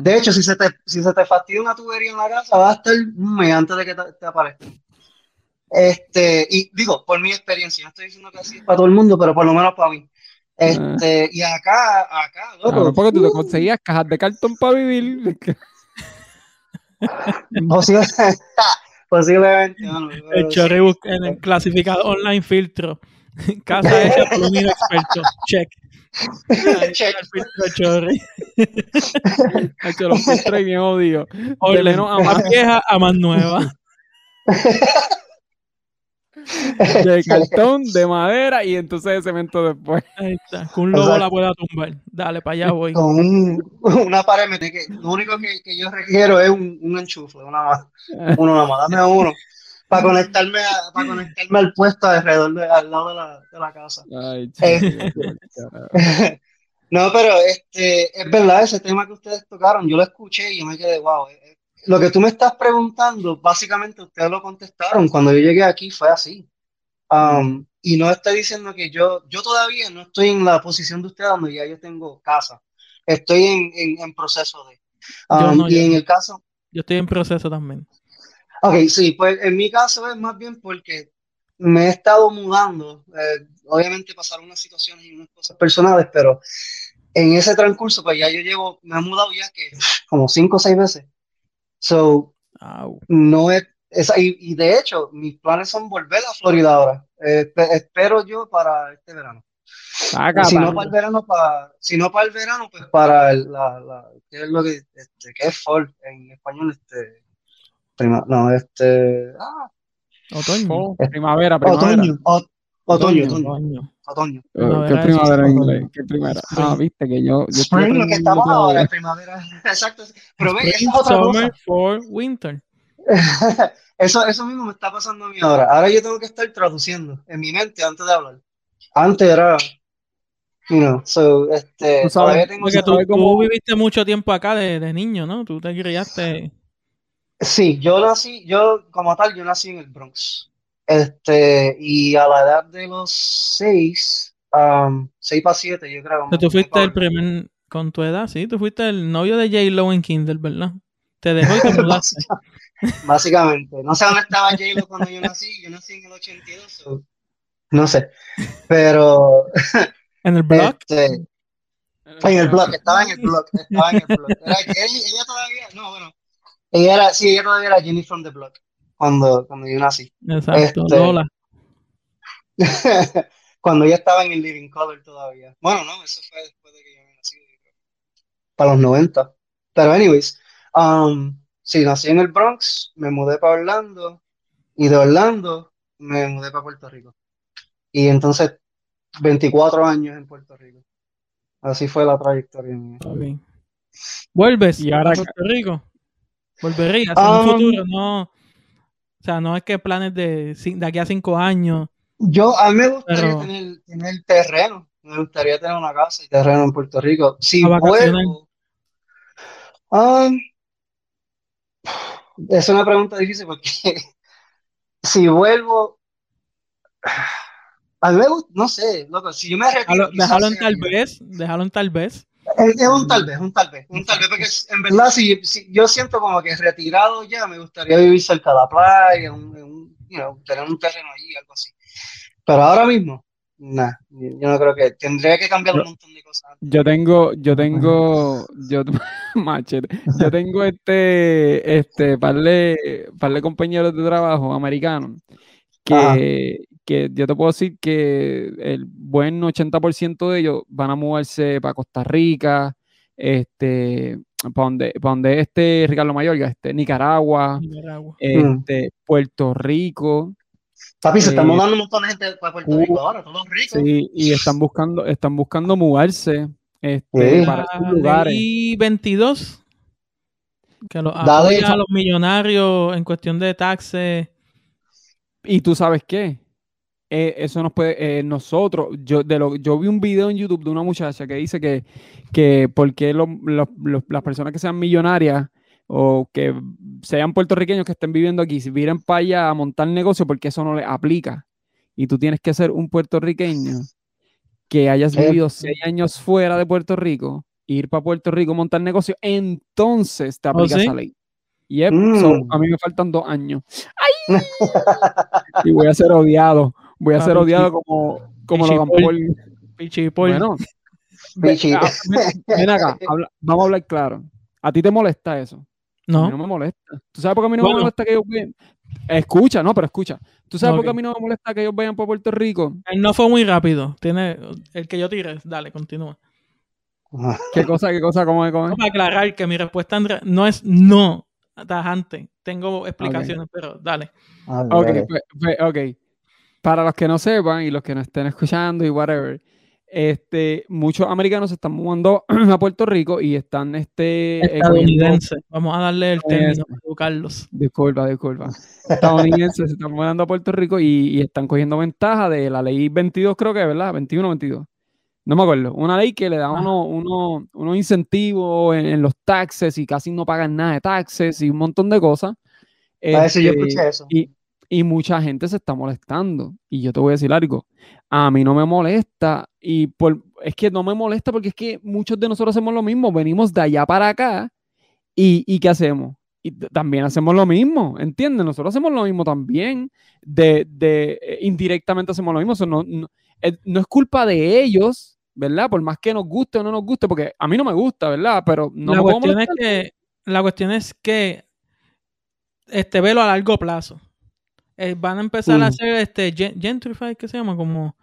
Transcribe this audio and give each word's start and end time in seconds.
De 0.01 0.17
hecho, 0.17 0.33
si 0.33 0.43
se, 0.43 0.55
te, 0.57 0.67
si 0.85 1.03
se 1.03 1.13
te 1.13 1.25
fastidia 1.25 1.63
una 1.63 1.75
tubería 1.75 2.11
en 2.11 2.19
la 2.19 2.29
casa, 2.29 2.57
va 2.57 2.71
a 2.71 2.75
estar 2.75 2.95
un 2.95 3.37
mes 3.37 3.53
antes 3.53 3.77
de 3.77 3.85
que 3.85 3.95
te, 3.95 4.27
aparezca. 4.27 4.67
Este, 5.71 6.47
y 6.51 6.71
digo, 6.75 7.05
por 7.05 7.21
mi 7.21 7.33
experiencia, 7.33 7.85
no 7.85 7.89
estoy 7.89 8.07
diciendo 8.07 8.31
que 8.31 8.39
así 8.39 8.59
es 8.59 8.65
para 8.65 8.77
todo 8.77 8.87
el 8.87 8.93
mundo, 8.93 9.19
pero 9.19 9.35
por 9.35 9.47
lo 9.47 9.55
menos 9.55 9.75
para 9.75 9.91
mí. 9.91 10.09
Este, 10.59 11.29
y 11.33 11.43
acá, 11.43 12.03
acá, 12.03 12.57
loco. 12.63 12.95
porque 12.95 13.13
tú 13.13 13.23
te 13.23 13.31
conseguías 13.31 13.79
cajas 13.83 14.09
de 14.09 14.17
cartón 14.19 14.57
para 14.57 14.75
vivir. 14.75 15.39
posiblemente, 17.69 18.43
posiblemente 19.09 19.83
el 20.35 20.49
chorri 20.49 20.81
busca 20.81 21.15
en 21.15 21.25
el 21.25 21.39
clasificado 21.39 22.03
online 22.05 22.41
filtro. 22.41 22.99
Casa 23.65 24.03
hecha 24.03 24.31
por 24.31 24.41
un 24.41 24.57
experto. 24.57 25.23
Check. 25.47 25.69
Check. 26.93 27.15
El 27.19 27.27
filtro 27.27 27.75
chorri. 27.75 28.23
Hecho 29.85 30.09
los 30.09 30.25
filtros 30.25 30.65
bien 30.65 30.79
odio. 30.79 31.27
De 31.31 31.83
menos 31.83 32.11
a 32.11 32.25
más 32.25 32.49
vieja 32.49 32.83
a 32.89 32.99
más 32.99 33.15
nueva. 33.15 33.75
de 37.05 37.25
cartón, 37.25 37.85
de 37.85 38.07
madera 38.07 38.65
y 38.65 38.77
entonces 38.77 39.13
de 39.13 39.23
cemento 39.23 39.75
después. 39.75 40.05
Ahí 40.17 40.37
está. 40.45 40.67
Con 40.73 40.85
un 40.85 40.93
lobo 40.93 41.19
la 41.19 41.29
pueda 41.29 41.53
tumbar. 41.55 41.97
Dale, 42.07 42.41
para 42.43 42.55
allá 42.55 42.73
voy. 42.73 42.93
Con 42.93 43.19
un, 43.19 43.79
una 43.83 44.23
pared, 44.23 44.59
que 44.59 44.87
lo 44.89 45.13
único 45.13 45.39
que, 45.39 45.61
que, 45.63 45.77
yo 45.77 45.91
requiero 45.91 46.41
es 46.41 46.49
un, 46.51 46.79
un 46.83 46.99
enchufe, 46.99 47.39
una 47.39 47.63
más. 47.63 47.87
Uno 48.39 48.55
nada 48.55 48.67
más, 48.67 48.89
dame 48.89 49.05
uno. 49.05 49.33
Para 49.89 50.03
conectarme, 50.03 50.59
a, 50.59 50.93
para 50.93 51.07
conectarme 51.07 51.59
al 51.61 51.73
puesto 51.73 52.09
alrededor 52.09 52.55
de, 52.55 52.67
al 52.67 52.91
lado 52.91 53.09
de 53.09 53.15
la, 53.15 53.41
de 53.53 53.59
la 53.61 53.73
casa. 53.73 54.05
Ay, 54.21 54.51
eh, 54.61 55.13
no, 56.91 57.13
pero 57.13 57.37
este, 57.47 58.21
es 58.21 58.31
verdad, 58.31 58.65
ese 58.65 58.81
tema 58.81 59.07
que 59.07 59.13
ustedes 59.13 59.47
tocaron, 59.49 59.89
yo 59.89 59.97
lo 59.97 60.03
escuché 60.03 60.53
y 60.53 60.59
yo 60.59 60.67
me 60.67 60.77
quedé, 60.77 60.99
wow. 60.99 61.27
Lo 61.87 62.01
que 62.01 62.11
tú 62.11 62.21
me 62.21 62.29
estás 62.29 62.55
preguntando, 62.57 63.37
básicamente 63.37 64.03
ustedes 64.03 64.31
lo 64.31 64.43
contestaron. 64.43 65.09
Cuando 65.09 65.33
yo 65.33 65.39
llegué 65.39 65.65
aquí 65.65 65.91
fue 65.91 66.09
así. 66.09 66.49
Um, 67.09 67.65
y 67.81 67.97
no 67.97 68.11
estoy 68.11 68.39
diciendo 68.39 68.75
que 68.75 68.91
yo, 68.91 69.23
yo 69.29 69.43
todavía 69.43 69.91
no 69.91 70.03
estoy 70.03 70.31
en 70.31 70.45
la 70.45 70.61
posición 70.61 71.01
de 71.03 71.09
ustedes 71.09 71.31
donde 71.31 71.55
ya 71.55 71.65
yo 71.67 71.79
tengo 71.79 72.21
casa. 72.21 72.61
Estoy 73.07 73.45
en, 73.45 73.71
en, 73.75 74.01
en 74.01 74.15
proceso 74.15 74.65
de. 74.65 74.81
Um, 75.29 75.69
y 75.69 75.79
en 75.79 75.93
el 75.93 76.05
caso. 76.05 76.43
Yo 76.73 76.81
estoy 76.81 76.97
en 76.97 77.07
proceso 77.07 77.49
también. 77.49 77.87
Ok, 78.63 78.89
sí, 78.89 79.13
pues 79.13 79.39
en 79.41 79.57
mi 79.57 79.71
caso 79.71 80.11
es 80.11 80.17
más 80.17 80.37
bien 80.37 80.61
porque 80.61 81.13
me 81.59 81.87
he 81.87 81.91
estado 81.91 82.31
mudando. 82.31 83.05
Eh, 83.09 83.47
obviamente 83.67 84.15
pasaron 84.15 84.47
unas 84.47 84.59
situaciones 84.59 85.05
y 85.05 85.15
unas 85.15 85.29
cosas 85.29 85.57
personales, 85.57 86.09
pero 86.13 86.41
en 87.15 87.35
ese 87.35 87.55
transcurso, 87.55 88.03
pues 88.03 88.19
ya 88.19 88.29
yo 88.29 88.41
llevo, 88.41 88.81
me 88.83 88.99
he 88.99 89.01
mudado 89.01 89.31
ya 89.33 89.49
que 89.51 89.71
como 90.09 90.29
cinco 90.29 90.57
o 90.57 90.59
seis 90.59 90.77
veces. 90.77 91.05
So, 91.87 92.35
no 93.07 93.51
es, 93.53 93.65
y, 94.17 94.57
de 94.57 94.79
hecho, 94.79 95.09
mis 95.13 95.39
planes 95.39 95.69
son 95.69 95.89
volver 95.89 96.21
a 96.29 96.35
Florida 96.35 96.75
ahora. 96.75 97.07
Eh, 97.25 97.53
espero 97.71 98.27
yo 98.27 98.49
para 98.49 98.93
este 98.93 99.15
verano. 99.15 99.45
si 100.45 100.59
no 100.59 100.75
para 100.75 100.87
el 100.87 100.91
verano, 100.91 101.25
para, 101.25 101.73
si 101.79 101.97
no 101.97 102.11
para 102.11 102.27
el 102.27 102.33
verano, 102.33 102.69
pues 102.71 102.87
para 102.87 103.31
el, 103.31 103.51
la, 103.53 103.79
la, 103.79 104.11
¿qué 104.29 104.43
es 104.43 104.49
lo 104.49 104.65
que, 104.65 104.83
este, 104.95 105.33
¿qué 105.33 105.47
es 105.47 105.63
fall 105.63 105.95
en 106.03 106.33
español? 106.33 106.73
Este, 106.73 107.23
prima, 107.95 108.25
no, 108.27 108.53
este, 108.53 109.33
ah, 109.39 109.71
otoño, 110.33 110.97
primavera, 110.97 111.61
primavera. 111.61 111.93
Otoño, 111.93 112.19
otoño, 112.85 113.25
otoño. 113.27 113.53
otoño. 113.53 113.96
¿Qué 114.07 114.97
primavera 115.03 115.47
en 115.47 115.53
inglés? 115.53 115.85
¿Qué 115.93 116.05
primavera? 116.05 116.41
Ah, 116.57 116.77
viste 116.79 117.09
que 117.09 117.25
yo. 117.25 117.47
yo 117.49 117.63
Spring, 117.63 117.99
lo 117.99 118.07
que 118.07 118.15
estamos 118.15 118.49
ahora, 118.49 118.87
primavera. 118.87 119.43
Exacto. 119.65 120.05
Pero 120.37 120.55
ve, 120.55 120.61
esa 120.69 120.79
es 120.79 120.95
otra 120.95 121.17
summer, 121.17 121.53
For 121.65 122.01
winter. 122.09 122.63
eso, 123.99 124.27
eso 124.27 124.47
mismo 124.47 124.65
me 124.65 124.73
está 124.73 124.93
pasando 124.93 125.25
a 125.25 125.29
mí 125.29 125.39
ahora. 125.41 125.65
Ahora 125.71 125.91
yo 125.91 126.03
tengo 126.03 126.19
que 126.21 126.27
estar 126.27 126.49
traduciendo 126.53 127.21
en 127.27 127.41
mi 127.41 127.53
mente 127.53 127.83
antes 127.83 128.07
de 128.07 128.13
hablar. 128.13 128.39
Antes 128.95 129.29
era 129.29 129.57
You 130.69 130.79
know, 130.79 131.03
so, 131.05 131.49
este, 131.53 132.03
¿Tú 132.03 132.11
sabes, 132.11 132.49
tengo 132.49 132.63
porque 132.63 132.83
tú, 132.83 132.99
tú, 133.07 133.39
viviste 133.39 133.77
mucho 133.77 134.05
tiempo 134.05 134.33
acá 134.33 134.57
de, 134.57 134.81
de, 134.81 134.93
niño, 134.93 135.25
¿no? 135.25 135.45
Tú 135.45 135.61
te 135.61 135.73
criaste. 135.73 136.51
Sí, 137.39 137.79
yo 137.79 138.01
nací, 138.01 138.45
yo 138.47 138.85
como 138.91 139.15
tal, 139.15 139.37
yo 139.37 139.45
nací 139.45 139.71
en 139.71 139.79
el 139.79 139.87
Bronx. 139.87 140.51
Este, 140.87 141.77
y 141.81 142.15
a 142.15 142.29
la 142.29 142.43
edad 142.43 142.65
de 142.65 142.87
los 142.87 143.11
seis, 143.11 144.35
um, 144.53 145.09
seis 145.19 145.43
para 145.43 145.55
siete, 145.55 145.93
yo 145.93 146.03
creo. 146.03 146.29
tú 146.39 146.51
fuiste 146.51 146.83
el 146.83 146.93
primer, 146.93 147.51
con 147.69 147.91
tu 147.91 148.05
edad, 148.05 148.29
sí, 148.29 148.47
tú 148.47 148.59
fuiste 148.59 148.89
el 148.89 149.11
novio 149.11 149.37
de 149.37 149.49
J. 149.49 149.71
Lo 149.73 149.93
en 149.93 150.03
Kindle, 150.03 150.37
¿verdad? 150.39 150.73
Te 151.19 151.35
dejó 151.35 151.57
y 151.57 151.61
te 151.61 151.83
mudaste. 151.83 152.25
Básicamente, 153.05 153.77
no 153.83 153.95
sé 153.97 154.05
dónde 154.05 154.21
estaba 154.21 154.51
J. 154.51 154.63
Lo 154.77 154.87
cuando 154.87 155.11
yo 155.11 155.21
nací, 155.21 155.61
yo 155.63 155.71
nací 155.71 155.95
en 155.95 156.07
el 156.07 156.13
82, 156.13 157.01
no 157.73 157.87
sé, 157.89 158.11
pero... 158.69 159.47
¿En 160.23 160.37
el 160.37 160.43
blog? 160.45 160.77
Este, 160.81 161.07
en 162.05 162.39
el 162.39 162.49
blog, 162.49 162.73
estaba 162.73 163.03
en 163.03 163.11
el 163.11 163.19
blog, 163.19 163.45
estaba 163.53 163.91
en 163.91 163.97
el 163.97 164.07
blog. 164.07 164.29
ella 164.31 165.25
todavía, 165.27 165.69
no, 165.75 165.91
bueno, 165.91 166.15
ella 166.71 166.95
era, 166.95 167.15
sí, 167.15 167.31
ella 167.31 167.43
todavía 167.43 167.69
era 167.69 167.83
Jenny 167.83 168.05
from 168.05 168.23
the 168.23 168.31
Block 168.31 168.61
cuando, 168.97 169.47
cuando 169.47 169.67
yo 169.69 169.79
nací. 169.79 170.13
Exacto, 170.29 170.85
este, 170.89 171.29
cuando 173.61 173.85
ella 173.85 173.97
estaba 173.97 174.25
en 174.25 174.33
el 174.33 174.43
Living 174.43 174.71
Color 174.71 175.03
todavía. 175.03 175.55
Bueno, 175.61 175.85
no, 175.85 176.03
eso 176.03 176.21
fue 176.29 176.43
después 176.43 176.73
de 176.75 176.83
que 176.83 176.95
yo 176.95 177.03
nací. 177.17 177.37
Para 178.55 178.73
los 178.73 178.81
90. 178.81 179.35
Pero, 179.75 179.93
anyways, 179.93 180.41
um, 180.75 181.39
sí, 181.63 181.85
nací 181.85 182.09
en 182.09 182.21
el 182.21 182.29
Bronx, 182.29 182.93
me 182.97 183.11
mudé 183.11 183.39
para 183.39 183.61
Orlando 183.61 184.23
y 184.75 184.89
de 184.89 184.97
Orlando 184.97 185.73
me 185.99 186.27
mudé 186.29 186.51
para 186.51 186.63
Puerto 186.63 186.89
Rico. 186.89 187.15
Y 187.93 188.09
entonces, 188.09 188.59
24 189.21 189.85
años 189.85 190.17
en 190.17 190.27
Puerto 190.27 190.57
Rico. 190.57 190.83
Así 191.61 191.89
fue 191.89 192.05
la 192.05 192.19
trayectoria 192.19 192.75
mía. 192.75 192.99
¿Vuelves 194.33 194.81
¿Y 194.81 194.93
ahora 194.93 195.11
a 195.11 195.15
Puerto 195.15 195.43
Rico? 195.43 195.83
Volvería 196.63 197.13
en 197.13 197.19
un 197.19 197.41
um, 197.41 197.51
futuro, 197.51 197.85
no. 197.87 198.31
O 199.27 199.29
sea, 199.29 199.41
no 199.41 199.57
es 199.57 199.65
que 199.65 199.77
planes 199.77 200.15
de, 200.15 200.55
de 200.55 200.87
aquí 200.87 201.01
a 201.01 201.05
cinco 201.05 201.37
años. 201.37 201.89
Yo, 202.17 202.57
a 202.57 202.71
mí 202.71 202.77
me 202.77 202.89
gustaría 202.91 203.37
tener, 203.41 203.83
tener, 203.85 204.15
terreno. 204.25 204.89
Me 205.03 205.19
gustaría 205.19 205.59
tener 205.59 205.77
una 205.77 205.93
casa 205.93 206.23
y 206.23 206.29
terreno 206.29 206.63
en 206.63 206.71
Puerto 206.71 207.01
Rico. 207.01 207.37
Si 207.41 207.65
vuelvo. 207.65 208.49
Um, 209.89 210.39
es 212.49 212.69
una 212.69 212.85
pregunta 212.85 213.17
difícil 213.19 213.47
porque 213.47 213.69
si 215.03 215.27
vuelvo. 215.27 215.99
A 218.01 218.13
mí 218.13 218.19
me 218.19 218.29
gusta, 218.29 218.49
no 218.55 218.69
sé, 218.69 219.09
loco, 219.11 219.33
si 219.33 219.51
yo 219.51 219.59
me 219.59 219.75
retiro. 219.75 220.09
Déjalo 220.13 220.47
en 220.47 220.57
tal 220.57 220.77
vez, 220.77 221.19
déjalo 221.21 221.65
en 221.65 221.71
tal 221.71 221.91
vez. 221.91 222.26
Es, 222.57 222.89
un 222.89 223.07
tal 223.07 223.25
vez, 223.25 223.39
un 223.39 223.53
tal 223.53 223.71
vez, 223.71 223.87
un 223.89 224.05
tal 224.05 224.19
vez, 224.19 224.29
porque 224.29 224.47
en 224.71 224.83
verdad 224.83 225.11
si, 225.11 225.41
yo 225.71 225.89
siento 225.89 226.21
como 226.21 226.43
que 226.43 226.55
retirado 226.57 227.25
ya, 227.25 227.47
me 227.47 227.59
gustaría 227.59 227.97
vivir 227.99 228.23
cerca 228.23 228.51
de 228.51 228.57
la 228.57 228.69
playa, 228.69 229.33
un, 229.33 229.97
tener 230.45 230.65
un 230.65 230.79
terreno 230.79 231.09
allí, 231.15 231.35
algo 231.37 231.53
así. 231.53 231.71
Pero 232.45 232.63
ahora 232.63 232.87
mismo, 232.87 233.25
nada, 233.59 233.99
yo 234.11 234.49
no 234.49 234.59
creo 234.59 234.75
que, 234.75 234.93
tendría 234.93 235.39
que 235.39 235.49
cambiar 235.49 235.77
un 235.77 235.85
montón 235.85 236.15
de 236.15 236.23
cosas. 236.23 236.57
Yo 236.61 236.85
tengo, 236.85 237.33
yo 237.35 237.57
tengo, 237.57 238.47
yo, 238.71 238.83
machete, 239.35 239.89
yo 240.21 240.31
tengo 240.31 240.63
este, 240.65 241.79
este, 241.79 242.19
par 242.19 242.37
de, 242.37 243.11
par 243.19 243.33
de 243.33 243.43
compañeros 243.43 243.95
de 243.95 244.05
trabajo 244.05 244.55
americanos 244.55 245.21
que, 245.85 246.65
que 246.87 247.11
yo 247.13 247.27
te 247.27 247.35
puedo 247.35 247.51
decir 247.51 247.77
que 247.81 248.53
el 248.59 248.87
buen 248.87 249.43
80% 249.43 250.31
de 250.31 250.41
ellos 250.41 250.63
van 250.69 250.91
a 250.91 250.97
moverse 250.97 251.61
para 251.61 251.75
Costa 251.75 252.05
Rica, 252.05 252.75
este, 253.17 254.19
para 254.55 254.65
donde, 254.65 254.93
para 255.01 255.11
donde 255.11 255.41
este 255.41 255.87
Ricardo 255.89 256.15
Mayorga, 256.15 256.49
este, 256.49 256.73
Nicaragua, 256.73 257.61
Este, 258.19 258.91
Puerto 259.05 259.53
Rico. 259.53 260.35
Papi, 261.01 261.21
se 261.21 261.31
están 261.31 261.47
eh, 261.47 261.53
mudando 261.53 261.73
un 261.73 261.79
montón 261.81 262.03
de 262.03 262.09
gente 262.09 262.37
para 262.41 262.53
Puerto 262.53 262.79
Rico 262.79 263.01
ahora, 263.01 263.25
todos 263.25 263.45
ricos. 263.49 263.83
Sí, 263.83 264.11
y 264.15 264.33
están 264.33 264.59
buscando, 264.59 265.05
están 265.05 265.37
buscando 265.37 265.77
mudarse 265.77 266.49
este, 266.81 267.45
para 267.45 267.65
esos 267.65 267.93
lugares. 267.93 268.35
Y 268.37 268.77
22 268.77 269.63
que 270.89 271.03
lo, 271.03 271.17
a 271.17 271.77
los 271.77 271.87
millonarios 271.89 272.97
en 272.97 273.05
cuestión 273.05 273.39
de 273.39 273.55
taxes. 273.55 274.29
Y 275.43 275.61
tú 275.61 275.75
sabes 275.75 276.03
qué, 276.07 276.39
eh, 277.09 277.35
eso 277.39 277.63
nos 277.63 277.73
puede, 277.73 278.19
eh, 278.19 278.23
nosotros, 278.23 278.97
yo, 279.05 279.23
de 279.23 279.39
lo, 279.39 279.57
yo 279.57 279.79
vi 279.79 279.87
un 279.87 280.01
video 280.01 280.29
en 280.29 280.37
YouTube 280.37 280.65
de 280.65 280.71
una 280.71 280.83
muchacha 280.83 281.27
que 281.27 281.35
dice 281.35 281.61
que, 281.61 281.85
que 282.33 282.69
porque 282.73 283.15
las 283.15 284.23
personas 284.23 284.53
que 284.53 284.59
sean 284.59 284.79
millonarias 284.79 285.49
o 285.87 286.29
que 286.33 286.53
sean 287.03 287.33
puertorriqueños 287.33 287.85
que 287.85 287.93
estén 287.93 288.13
viviendo 288.13 288.43
aquí, 288.43 288.61
si 288.61 288.71
vienen 288.71 289.01
para 289.01 289.19
allá 289.19 289.49
a 289.49 289.55
montar 289.55 289.87
negocio, 289.87 290.27
porque 290.27 290.49
eso 290.49 290.65
no 290.65 290.75
les 290.75 290.85
aplica. 290.85 291.47
Y 291.95 292.09
tú 292.09 292.19
tienes 292.19 292.41
que 292.41 292.53
ser 292.53 292.73
un 292.73 292.89
puertorriqueño 292.89 293.81
que 294.69 294.91
hayas 294.91 295.17
vivido 295.17 295.49
seis 295.49 295.79
años 295.85 296.21
fuera 296.21 296.59
de 296.59 296.67
Puerto 296.67 296.97
Rico, 296.97 297.47
ir 297.67 297.89
para 297.89 298.03
Puerto 298.03 298.33
Rico 298.33 298.51
a 298.51 298.57
montar 298.57 298.81
negocio, 298.81 299.15
entonces 299.21 300.41
te 300.41 300.49
¿Oh, 300.49 300.53
aplica 300.53 300.83
esa 300.83 300.93
ley. 300.93 301.15
Y 301.69 301.83
mm. 301.83 302.49
a 302.51 302.59
mí 302.59 302.69
me 302.69 302.79
faltan 302.79 303.13
dos 303.13 303.25
años. 303.27 303.63
¡Ay! 303.97 304.37
y 305.65 305.71
voy 305.73 305.87
a 305.87 305.95
ser 305.95 306.11
odiado. 306.13 306.75
Voy 306.99 307.15
a 307.15 307.21
ser 307.21 307.37
odiado 307.37 307.73
como, 307.73 308.21
como 308.47 308.67
lo 308.67 308.87
Paul. 308.87 309.37
Pichipol. 309.77 310.31
Bueno, 310.31 310.57
ven, 311.37 312.71
acá, 312.71 312.99
vamos 313.41 313.63
a 313.63 313.65
hablar 313.65 313.87
claro. 313.87 314.23
¿A 314.63 314.73
ti 314.73 314.83
te 314.83 314.91
molesta 314.91 315.39
eso? 315.39 315.65
No. 316.07 316.21
A 316.21 316.25
mí 316.27 316.31
no 316.31 316.39
me 316.39 316.47
molesta. 316.47 317.01
¿Tú 317.13 317.21
sabes 317.21 317.35
por 317.35 317.45
qué 317.45 317.47
a 317.47 317.51
mí 317.51 317.57
no 317.57 317.69
me 317.69 317.81
molesta 317.81 318.05
que 318.05 318.13
ellos 318.13 318.25
vayan? 318.27 318.55
Escucha, 319.09 319.63
no, 319.63 319.75
pero 319.75 319.87
escucha. 319.87 320.19
¿Tú 320.49 320.59
sabes 320.59 320.77
por 320.77 320.85
qué 320.85 320.91
a 320.91 320.95
mí 320.95 321.03
no 321.03 321.13
me 321.13 321.21
molesta 321.21 321.53
que 321.53 321.63
ellos 321.63 321.75
vayan 321.75 321.97
por 321.97 322.07
Puerto 322.07 322.31
Rico? 322.31 322.77
no 322.97 323.13
fue 323.13 323.29
muy 323.29 323.45
rápido. 323.45 323.97
Tiene 324.01 324.39
el 324.73 324.89
que 324.89 324.99
yo 324.99 325.09
tire. 325.09 325.39
Dale, 325.45 325.73
continúa. 325.73 326.19
¿Qué 327.53 327.65
cosa, 327.65 327.91
qué 327.91 328.01
cosa, 328.01 328.25
cómo 328.25 328.47
es? 328.47 328.53
Cómo 328.53 328.75
Para 328.77 328.89
aclarar 328.89 329.35
que 329.35 329.47
mi 329.47 329.57
respuesta 329.57 329.99
no 330.23 330.47
es 330.47 330.65
no 330.65 331.27
tajante. 331.67 332.29
Tengo 332.43 332.87
explicaciones, 332.87 333.49
pero 333.53 333.79
dale. 333.83 334.11
Ok, 334.47 334.87
pues, 335.09 335.23
pues, 335.41 335.57
ok. 335.61 335.99
Para 336.67 336.83
los 336.83 336.95
que 336.95 337.07
no 337.07 337.17
sepan 337.17 337.63
y 337.63 337.71
los 337.71 337.81
que 337.81 337.95
no 337.95 338.01
estén 338.01 338.27
escuchando 338.27 338.85
y 338.85 338.91
whatever, 338.91 339.41
este, 339.87 340.65
muchos 340.69 341.07
americanos 341.07 341.51
se 341.51 341.55
están 341.55 341.71
mudando 341.71 342.25
a 342.51 342.59
Puerto 342.59 342.85
Rico 342.85 343.21
y 343.21 343.37
están 343.37 343.77
este 343.77 344.41
estadounidenses. 344.57 345.39
Vamos 345.49 345.77
a 345.77 345.83
darle 345.83 346.15
el 346.15 346.23
término, 346.23 346.65
Carlos. 346.97 347.47
Disculpa, 347.53 348.09
disculpa. 348.09 348.51
Estadounidenses 348.89 349.69
se 349.69 349.75
están 349.75 349.93
mudando 349.93 350.25
a 350.25 350.27
Puerto 350.27 350.51
Rico 350.51 350.81
y, 350.81 351.21
están 351.21 351.47
cogiendo 351.47 351.79
ventaja 351.79 352.29
de 352.29 352.51
la 352.51 352.63
ley 352.63 352.89
22, 352.89 353.37
creo 353.37 353.55
que, 353.55 353.65
¿verdad? 353.65 353.93
21 353.93 354.29
22. 354.31 354.67
No 355.25 355.37
me 355.37 355.43
acuerdo. 355.45 355.73
Una 355.73 355.97
ley 355.97 356.15
que 356.15 356.29
le 356.29 356.37
da 356.37 356.51
unos 356.51 356.85
uno, 356.89 357.47
uno 357.55 357.77
incentivos 357.77 358.75
en, 358.75 359.01
los 359.01 359.13
taxes 359.25 359.79
y 359.79 359.87
casi 359.87 360.11
no 360.11 360.27
pagan 360.27 360.57
nada 360.57 360.73
de 360.73 360.81
taxes 360.81 361.41
y 361.43 361.49
un 361.49 361.59
montón 361.59 361.89
de 361.91 362.01
cosas. 362.01 362.35
A 363.05 363.27
eso 363.27 363.39
yo 363.39 363.51
este, 363.51 363.61
escuché 363.61 363.89
eso. 363.89 364.07
Y, 364.11 364.36
y 364.69 364.83
mucha 364.83 365.21
gente 365.23 365.49
se 365.49 365.57
está 365.57 365.75
molestando. 365.75 366.55
Y 366.69 366.83
yo 366.83 366.93
te 366.93 367.01
voy 367.01 367.11
a 367.11 367.13
decir 367.13 367.33
algo. 367.33 367.67
A 368.11 368.31
mí 368.31 368.45
no 368.45 368.55
me 368.55 368.65
molesta. 368.65 369.49
Y 369.61 369.89
por, 369.89 370.23
es 370.43 370.55
que 370.55 370.71
no 370.71 370.83
me 370.83 370.95
molesta 370.95 371.33
porque 371.33 371.49
es 371.49 371.55
que 371.55 371.81
muchos 371.83 372.19
de 372.19 372.29
nosotros 372.29 372.55
hacemos 372.55 372.73
lo 372.75 372.83
mismo. 372.83 373.13
Venimos 373.13 373.53
de 373.53 373.61
allá 373.61 373.87
para 373.87 374.09
acá. 374.09 374.49
¿Y, 375.15 375.45
y 375.47 375.59
qué 375.59 375.69
hacemos? 375.69 376.17
Y 376.43 376.53
también 376.53 377.05
hacemos 377.05 377.35
lo 377.35 377.47
mismo. 377.47 377.97
¿Entiendes? 377.99 378.45
Nosotros 378.45 378.75
hacemos 378.75 378.93
lo 378.93 379.05
mismo 379.05 379.25
también. 379.25 379.91
De, 380.23 380.67
de 380.69 381.19
eh, 381.23 381.39
indirectamente 381.43 382.13
hacemos 382.13 382.33
lo 382.35 382.41
mismo. 382.41 382.53
Eso 382.53 382.67
no, 382.67 382.83
no, 382.85 383.09
eh, 383.43 383.57
no 383.65 383.81
es 383.81 383.87
culpa 383.87 384.27
de 384.27 384.63
ellos, 384.63 385.19
¿verdad? 385.35 385.69
Por 385.69 385.83
más 385.83 385.99
que 385.99 386.15
nos 386.15 386.25
guste 386.25 386.59
o 386.59 386.63
no 386.63 386.71
nos 386.73 386.85
guste, 386.85 387.09
porque 387.09 387.33
a 387.39 387.49
mí 387.49 387.57
no 387.57 387.65
me 387.65 387.73
gusta, 387.73 388.11
¿verdad? 388.11 388.43
Pero 388.47 388.71
no 388.75 388.95
la 388.95 389.03
cuestión 389.03 389.41
es 389.41 389.49
que 389.59 389.93
La 390.25 390.43
cuestión 390.43 390.71
es 390.73 390.95
que 390.95 391.45
este 392.69 393.01
velo 393.01 393.23
a 393.23 393.27
largo 393.27 393.57
plazo. 393.59 394.01
Eh, 394.77 394.95
van 394.97 395.19
a 395.19 395.21
empezar 395.23 395.63
a 395.63 395.69
hacer 395.69 395.89
este 395.95 396.33
Gentrify, 396.33 397.17
¿qué 397.17 397.29
se 397.29 397.39
llama? 397.39 397.57
Como. 397.57 397.97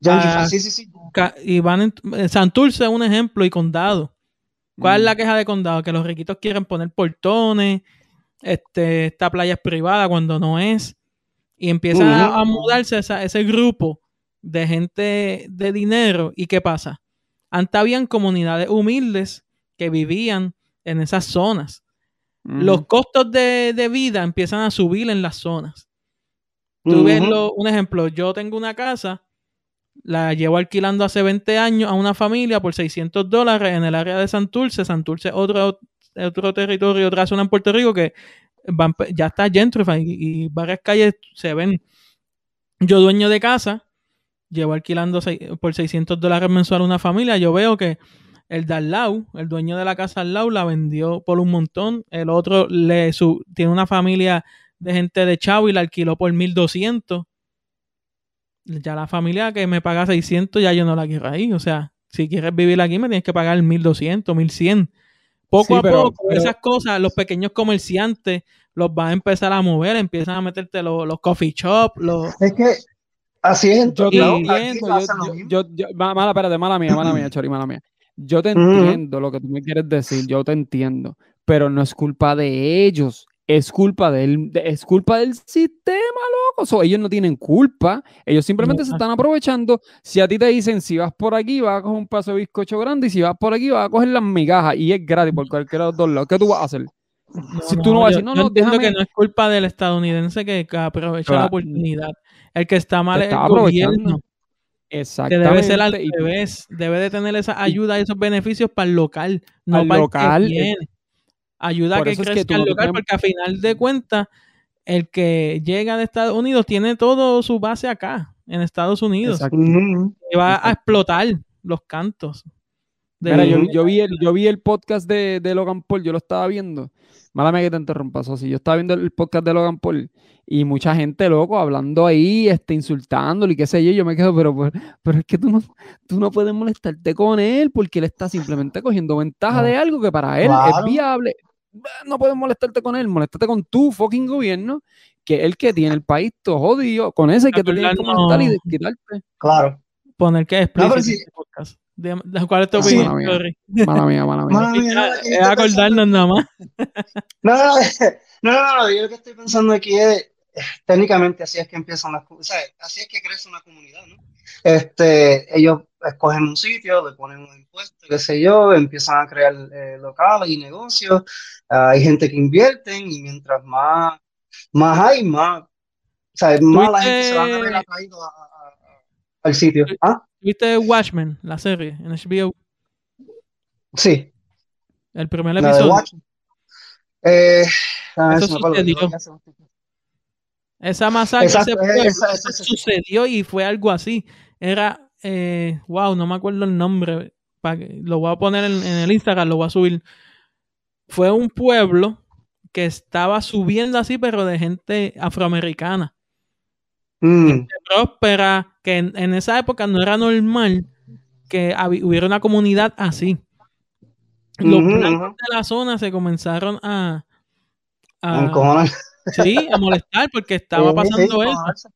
Gentrify, 0.00 0.48
sí, 0.48 0.60
sí, 0.60 0.70
sí. 0.70 0.92
Y 1.42 1.60
van 1.60 1.92
en, 2.02 2.28
Santurce 2.28 2.84
es 2.84 2.90
un 2.90 3.02
ejemplo 3.02 3.44
y 3.44 3.50
Condado. 3.50 4.14
¿Cuál 4.78 5.00
es 5.00 5.04
la 5.04 5.14
mm. 5.14 5.16
queja 5.16 5.36
de 5.36 5.44
Condado? 5.44 5.82
Que 5.82 5.92
los 5.92 6.06
riquitos 6.06 6.38
quieren 6.40 6.64
poner 6.64 6.90
portones, 6.90 7.82
este, 8.42 9.06
esta 9.06 9.30
playa 9.30 9.54
es 9.54 9.60
privada 9.60 10.08
cuando 10.08 10.38
no 10.38 10.58
es. 10.58 10.96
Y 11.56 11.70
empiezan 11.70 12.08
a, 12.08 12.44
mudarse 12.44 12.98
ese 12.98 13.44
grupo 13.44 14.00
de 14.42 14.66
gente 14.66 15.46
de 15.48 15.72
dinero. 15.72 16.32
¿Y 16.36 16.46
qué 16.46 16.60
pasa? 16.60 17.00
Antes 17.50 17.80
habían 17.80 18.06
comunidades 18.06 18.68
humildes 18.68 19.44
que 19.78 19.88
vivían 19.88 20.54
en 20.84 21.00
esas 21.00 21.24
zonas. 21.24 21.82
Los 22.42 22.84
costos 22.86 23.30
de, 23.30 23.72
de, 23.74 23.88
vida 23.88 24.22
empiezan 24.22 24.60
a 24.60 24.70
subir 24.70 25.08
en 25.08 25.22
las 25.22 25.36
zonas. 25.36 25.88
Tú 26.84 27.02
ves 27.02 27.22
un 27.56 27.66
ejemplo, 27.66 28.08
yo 28.08 28.32
tengo 28.34 28.58
una 28.58 28.74
casa, 28.74 29.22
la 30.02 30.34
llevo 30.34 30.58
alquilando 30.58 31.04
hace 31.04 31.22
20 31.22 31.58
años 31.58 31.90
a 31.90 31.94
una 31.94 32.14
familia 32.14 32.60
por 32.60 32.74
600 32.74 33.28
dólares 33.30 33.72
en 33.74 33.84
el 33.84 33.94
área 33.94 34.18
de 34.18 34.28
Santurce. 34.28 34.84
Santurce 34.84 35.28
es 35.28 35.34
otro, 35.34 35.78
otro 36.14 36.52
territorio, 36.52 37.06
otra 37.08 37.26
zona 37.26 37.42
en 37.42 37.48
Puerto 37.48 37.72
Rico 37.72 37.94
que 37.94 38.12
ya 39.14 39.26
está 39.26 39.48
gentrified 39.50 40.02
y, 40.04 40.48
varias 40.48 40.80
calles 40.82 41.14
se 41.34 41.54
ven. 41.54 41.80
Yo 42.80 43.00
dueño 43.00 43.28
de 43.28 43.40
casa, 43.40 43.86
llevo 44.50 44.74
alquilando 44.74 45.20
por 45.60 45.74
600 45.74 46.20
dólares 46.20 46.50
mensual 46.50 46.82
a 46.82 46.84
una 46.84 46.98
familia, 46.98 47.36
yo 47.38 47.52
veo 47.52 47.76
que 47.76 47.98
el 48.48 48.66
de 48.66 48.74
al 48.74 48.90
lado, 48.90 49.24
el 49.34 49.48
dueño 49.48 49.76
de 49.78 49.84
la 49.86 49.96
casa 49.96 50.20
al 50.20 50.34
lado, 50.34 50.50
la 50.50 50.64
vendió 50.64 51.22
por 51.24 51.40
un 51.40 51.50
montón. 51.50 52.04
El 52.10 52.28
otro 52.28 52.68
le 52.68 53.12
su, 53.14 53.42
tiene 53.54 53.72
una 53.72 53.86
familia 53.86 54.44
de 54.84 54.92
gente 54.92 55.24
de 55.24 55.38
Chavo 55.38 55.68
y 55.68 55.72
la 55.72 55.80
alquiló 55.80 56.16
por 56.16 56.32
1200. 56.32 57.24
Ya 58.66 58.94
la 58.94 59.06
familia 59.06 59.52
que 59.52 59.66
me 59.66 59.80
paga 59.80 60.06
600, 60.06 60.62
ya 60.62 60.72
yo 60.72 60.84
no 60.84 60.94
la 60.94 61.06
quiero 61.06 61.28
ahí. 61.28 61.52
O 61.52 61.58
sea, 61.58 61.92
si 62.08 62.28
quieres 62.28 62.54
vivir 62.54 62.80
aquí, 62.80 62.98
me 62.98 63.08
tienes 63.08 63.24
que 63.24 63.32
pagar 63.32 63.60
1200, 63.60 64.36
1100. 64.36 64.90
Poco 65.48 65.76
a 65.76 65.82
poco, 65.82 66.30
esas 66.30 66.56
cosas, 66.60 67.00
los 67.00 67.14
pequeños 67.14 67.52
comerciantes 67.52 68.42
los 68.74 68.92
van 68.92 69.08
a 69.08 69.12
empezar 69.12 69.52
a 69.52 69.62
mover, 69.62 69.96
empiezan 69.96 70.36
a 70.36 70.40
meterte 70.40 70.82
los, 70.82 71.20
coffee 71.20 71.54
shops. 71.56 71.94
Los... 71.96 72.34
Es 72.40 72.52
que 72.52 72.74
así 73.40 73.70
es. 73.70 73.94
Yo, 73.94 74.10
yo, 74.10 75.64
yo, 75.72 75.86
mala, 75.94 76.30
espérate, 76.30 76.58
mala 76.58 76.78
mía, 76.78 76.94
mala 76.96 77.12
mía, 77.12 77.30
Chori, 77.30 77.48
mala 77.48 77.66
mía. 77.66 77.80
Yo 78.16 78.42
te 78.42 78.50
entiendo 78.50 79.20
lo 79.20 79.30
que 79.30 79.40
tú 79.40 79.48
me 79.48 79.62
quieres 79.62 79.88
decir, 79.88 80.26
yo 80.26 80.42
te 80.42 80.52
entiendo, 80.52 81.16
pero 81.44 81.70
no 81.70 81.82
es 81.82 81.94
culpa 81.94 82.34
de 82.34 82.86
ellos 82.86 83.26
es 83.46 83.70
culpa 83.70 84.10
del, 84.10 84.50
es 84.54 84.84
culpa 84.84 85.18
del 85.18 85.34
sistema, 85.34 85.98
loco. 86.56 86.82
ellos 86.82 86.98
no 86.98 87.08
tienen 87.08 87.36
culpa. 87.36 88.02
Ellos 88.24 88.46
simplemente 88.46 88.84
se 88.84 88.92
están 88.92 89.10
aprovechando. 89.10 89.80
Si 90.02 90.20
a 90.20 90.28
ti 90.28 90.38
te 90.38 90.46
dicen, 90.46 90.80
si 90.80 90.96
vas 90.96 91.12
por 91.12 91.34
aquí, 91.34 91.60
vas 91.60 91.78
a 91.78 91.82
coger 91.82 91.98
un 91.98 92.08
paso 92.08 92.32
de 92.32 92.38
bizcocho 92.38 92.78
grande, 92.78 93.08
y 93.08 93.10
si 93.10 93.22
vas 93.22 93.34
por 93.38 93.52
aquí, 93.52 93.70
vas 93.70 93.86
a 93.86 93.90
coger 93.90 94.08
las 94.08 94.22
migajas, 94.22 94.76
y 94.76 94.92
es 94.92 95.04
gratis 95.04 95.34
por 95.34 95.48
cualquiera 95.48 95.86
de 95.86 95.90
los 95.90 95.96
dos 95.96 96.08
lados, 96.08 96.28
¿qué 96.28 96.38
tú 96.38 96.48
vas 96.48 96.60
a 96.60 96.64
hacer? 96.64 96.86
si 97.68 97.76
tú 97.78 97.92
no, 97.92 98.00
vas 98.00 98.06
a 98.06 98.10
decir, 98.10 98.24
no, 98.24 98.34
no, 98.34 98.46
entiendo 98.46 98.78
que 98.78 98.92
no 98.92 99.00
es 99.00 99.08
culpa 99.12 99.48
del 99.48 99.64
estadounidense 99.64 100.44
que, 100.44 100.66
aprovecha 100.76 101.34
la 101.34 101.46
oportunidad. 101.46 102.10
El 102.52 102.66
que 102.66 102.76
está 102.76 103.02
mal 103.02 103.22
es 103.22 103.32
el 103.32 103.48
gobierno. 103.48 104.20
Exactamente. 104.88 105.48
Que 105.48 105.54
debe 105.54 105.62
ser 105.64 105.80
al 105.80 105.92
revés. 105.92 106.66
Debe 106.68 107.00
de 107.00 107.10
tener 107.10 107.34
esa 107.34 107.60
ayuda 107.60 107.98
y 107.98 108.02
esos 108.02 108.16
beneficios 108.16 108.70
para 108.72 108.88
el 108.88 108.94
local, 108.94 109.42
no 109.66 109.86
para 109.88 110.00
local, 110.00 110.44
el 110.44 110.50
que 110.52 110.74
ayuda 111.64 111.98
a 111.98 112.02
que 112.02 112.16
crezca 112.16 112.56
el 112.56 112.64
local, 112.64 112.90
porque 112.92 113.14
a 113.14 113.18
final 113.18 113.60
de 113.60 113.74
cuentas, 113.74 114.28
el 114.84 115.08
que 115.08 115.62
llega 115.64 115.96
de 115.96 116.04
Estados 116.04 116.36
Unidos 116.36 116.66
tiene 116.66 116.96
todo 116.96 117.42
su 117.42 117.58
base 117.58 117.88
acá, 117.88 118.34
en 118.46 118.60
Estados 118.60 119.02
Unidos. 119.02 119.40
Y 119.50 120.36
va 120.36 120.60
a 120.62 120.72
explotar 120.72 121.26
los 121.62 121.80
cantos. 121.86 122.44
Mira, 123.20 123.44
yo, 123.46 123.84
vi 123.84 124.00
el, 124.00 124.10
yo 124.20 124.34
vi 124.34 124.46
el 124.46 124.60
podcast 124.60 125.08
de, 125.08 125.40
Logan 125.54 125.82
Paul, 125.82 126.02
yo 126.02 126.12
lo 126.12 126.18
estaba 126.18 126.46
viendo. 126.46 126.90
Mala 127.32 127.58
que 127.60 127.70
te 127.70 127.76
interrumpa, 127.76 128.22
Si 128.22 128.48
Yo 128.48 128.56
estaba 128.56 128.76
viendo 128.76 128.94
el 128.94 129.10
podcast 129.10 129.44
de 129.44 129.54
Logan 129.54 129.78
Paul 129.78 130.10
y 130.46 130.64
mucha 130.64 130.94
gente, 130.94 131.28
loco, 131.30 131.58
hablando 131.58 132.06
ahí, 132.06 132.48
este, 132.48 132.74
insultándolo 132.74 133.50
y 133.52 133.56
qué 133.56 133.66
sé 133.66 133.82
yo. 133.82 133.92
Yo 133.92 134.04
me 134.04 134.14
quedo, 134.14 134.36
pero, 134.36 134.54
pero, 135.02 135.18
es 135.18 135.24
que 135.24 135.38
tú 135.38 135.50
no, 135.50 135.62
tú 136.06 136.20
no 136.20 136.30
puedes 136.30 136.52
molestarte 136.52 137.14
con 137.14 137.40
él 137.40 137.70
porque 137.70 137.98
él 137.98 138.04
está 138.04 138.28
simplemente 138.28 138.82
cogiendo 138.82 139.16
ventaja 139.16 139.62
de 139.62 139.74
algo 139.74 140.02
que 140.02 140.12
para 140.12 140.40
él 140.42 140.50
es 140.50 140.84
viable 140.84 141.34
no 142.04 142.18
puedes 142.18 142.36
molestarte 142.36 142.82
con 142.82 142.96
él, 142.96 143.08
molestarte 143.08 143.46
con 143.46 143.64
tu 143.64 143.92
fucking 143.92 144.26
gobierno, 144.26 144.82
que 145.24 145.36
es 145.36 145.44
el 145.44 145.56
que 145.56 145.72
tiene 145.72 145.94
el 145.94 146.02
país 146.02 146.32
todo 146.42 146.58
jodido, 146.58 147.12
con 147.12 147.30
ese 147.30 147.50
que 147.50 147.62
te 147.62 147.72
tienes 147.72 147.96
que 147.96 148.02
molestar 148.02 148.42
y 148.42 148.58
quitarte. 148.68 149.22
Claro. 149.38 149.80
Poner 150.16 150.46
que 150.46 150.62
es 150.62 150.68
podcast. 150.68 151.78
De, 151.96 152.16
¿Cuál 152.48 152.64
es 152.64 152.70
tu 152.70 152.78
opinión, 152.78 153.22
Mala 153.86 154.06
mía, 154.06 154.24
mala 154.24 154.46
mía. 154.46 155.12
es 155.22 155.42
acordarnos 155.42 156.08
nada 156.08 156.26
más. 156.26 156.46
no, 157.42 157.76
no, 158.42 158.52
no, 158.52 158.76
no, 158.76 158.90
yo 158.90 159.02
lo 159.02 159.08
que 159.08 159.14
estoy 159.14 159.34
pensando 159.34 159.72
aquí 159.72 159.96
es, 159.96 160.32
técnicamente 160.84 161.44
así 161.44 161.58
es 161.58 161.68
que 161.68 161.76
empiezan 161.76 162.12
las 162.12 162.24
cosas, 162.24 162.56
así 162.80 163.00
es 163.00 163.08
que 163.08 163.20
crece 163.20 163.48
una 163.48 163.60
comunidad, 163.60 164.04
¿no? 164.06 164.16
Este, 164.64 165.46
ellos 165.56 165.82
escogen 166.02 166.42
un 166.42 166.56
sitio, 166.56 167.06
le 167.06 167.14
ponen 167.14 167.40
un 167.40 167.54
impuesto, 167.54 168.06
qué 168.08 168.18
sé 168.18 168.40
yo, 168.40 168.72
empiezan 168.72 169.20
a 169.20 169.28
crear 169.28 169.54
eh, 169.72 169.98
locales 170.00 170.48
y 170.48 170.56
negocios, 170.56 171.22
hay 171.68 172.02
gente 172.02 172.30
que 172.30 172.36
invierte 172.36 172.96
y 172.96 173.22
mientras 173.22 173.62
más, 173.64 174.18
más 174.72 174.98
hay, 174.98 175.22
más, 175.22 175.62
o 175.62 175.68
sea, 176.32 176.58
más 176.62 176.90
la 176.90 177.02
gente 177.02 177.22
se 177.24 177.36
va 177.36 177.44
a 177.44 177.46
ver 177.46 177.76
atraído 177.76 178.18
al 179.42 179.54
sitio. 179.54 179.84
¿Ah? 180.00 180.24
¿Viste 180.40 180.78
Watchmen, 180.78 181.38
la 181.42 181.58
serie, 181.58 181.98
en 182.00 182.10
HBO? 182.10 182.54
Sí. 183.94 184.32
El 185.12 185.28
primer 185.28 185.58
episodio. 185.58 186.02
Eh, 187.22 187.64
ah, 188.16 188.34
eso 188.36 188.46
sucedió. 188.46 188.96
Esa 190.84 191.10
masacre 191.10 191.48
sucedió 192.52 193.26
y 193.26 193.42
fue 193.42 193.64
algo 193.64 193.90
así. 193.90 194.26
Era 194.60 195.04
eh, 195.22 195.80
wow, 195.88 196.14
no 196.14 196.26
me 196.26 196.34
acuerdo 196.34 196.64
el 196.66 196.76
nombre. 196.76 197.32
lo 197.62 198.18
voy 198.18 198.30
a 198.30 198.36
poner 198.36 198.64
en, 198.64 198.84
el 198.84 199.10
Instagram, 199.10 199.48
lo 199.48 199.56
voy 199.56 199.66
a 199.66 199.70
subir. 199.70 200.02
Fue 201.08 201.30
un 201.30 201.48
pueblo 201.48 202.18
que 202.70 202.84
estaba 202.84 203.40
subiendo 203.40 203.98
así, 203.98 204.18
pero 204.18 204.44
de 204.44 204.58
gente 204.58 205.14
afroamericana. 205.18 206.14
Mm. 207.20 207.66
próspera, 207.88 208.76
que 208.82 208.98
en, 208.98 209.32
esa 209.32 209.58
época 209.58 209.86
no 209.86 210.02
era 210.02 210.18
normal 210.18 210.86
que 211.48 211.74
hubiera 212.02 212.26
una 212.26 212.40
comunidad 212.40 212.92
así. 212.98 213.38
Los 214.58 214.84
blancos 214.84 215.36
de 215.36 215.56
la 215.56 215.64
zona 215.64 215.96
se 215.96 216.12
comenzaron 216.12 216.78
a, 216.82 217.24
a, 218.20 218.52
sí, 219.26 219.68
a 219.72 219.78
molestar 219.78 220.28
porque 220.32 220.56
estaba 220.56 220.94
pasando 220.94 221.42
eso. 221.42 221.88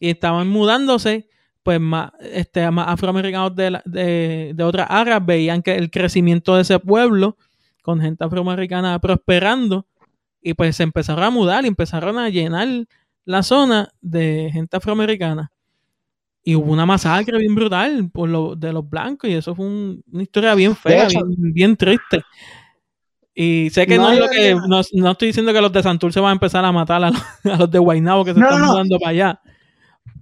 Y 0.00 0.10
estaban 0.10 0.48
mudándose 0.48 1.28
pues 1.62 1.80
más, 1.80 2.10
este, 2.20 2.70
más 2.70 2.88
afroamericanos 2.88 3.54
de, 3.54 3.80
de, 3.84 4.52
de 4.54 4.64
otras 4.64 4.86
áreas 4.90 5.24
veían 5.24 5.62
que 5.62 5.76
el 5.76 5.90
crecimiento 5.90 6.56
de 6.56 6.62
ese 6.62 6.78
pueblo 6.78 7.36
con 7.82 8.00
gente 8.00 8.24
afroamericana 8.24 8.98
prosperando 8.98 9.86
y 10.42 10.54
pues 10.54 10.76
se 10.76 10.84
empezaron 10.84 11.24
a 11.24 11.30
mudar 11.30 11.64
y 11.64 11.68
empezaron 11.68 12.18
a 12.18 12.30
llenar 12.30 12.68
la 13.26 13.42
zona 13.42 13.90
de 14.00 14.50
gente 14.52 14.76
afroamericana. 14.76 15.52
y 16.42 16.54
hubo 16.54 16.72
una 16.72 16.86
masacre 16.86 17.38
bien 17.38 17.54
brutal 17.54 18.10
por 18.10 18.28
lo, 18.28 18.56
de 18.56 18.72
los 18.72 18.88
blancos 18.88 19.28
y 19.28 19.34
eso 19.34 19.54
fue 19.54 19.66
una 19.66 20.22
historia 20.22 20.54
bien 20.54 20.74
fea, 20.74 21.08
bien, 21.36 21.76
triste. 21.76 22.22
Y 23.42 23.70
sé 23.70 23.86
que 23.86 23.96
no, 23.96 24.10
es 24.10 24.18
lo 24.18 24.28
que. 24.28 24.54
No, 24.54 24.80
estoy 25.12 25.28
diciendo 25.28 25.50
que 25.54 25.62
los 25.62 25.72
de 25.72 25.82
Santur 25.82 26.12
se 26.12 26.20
van 26.20 26.28
a 26.28 26.32
empezar 26.32 26.62
a 26.62 26.72
matar 26.72 27.02
a 27.02 27.10
los, 27.10 27.70
de 27.70 27.78
Guaynabo 27.78 28.22
que 28.22 28.34
se 28.34 28.40
están 28.40 28.60
mudando 28.60 28.98
para 28.98 29.10
allá. 29.10 29.40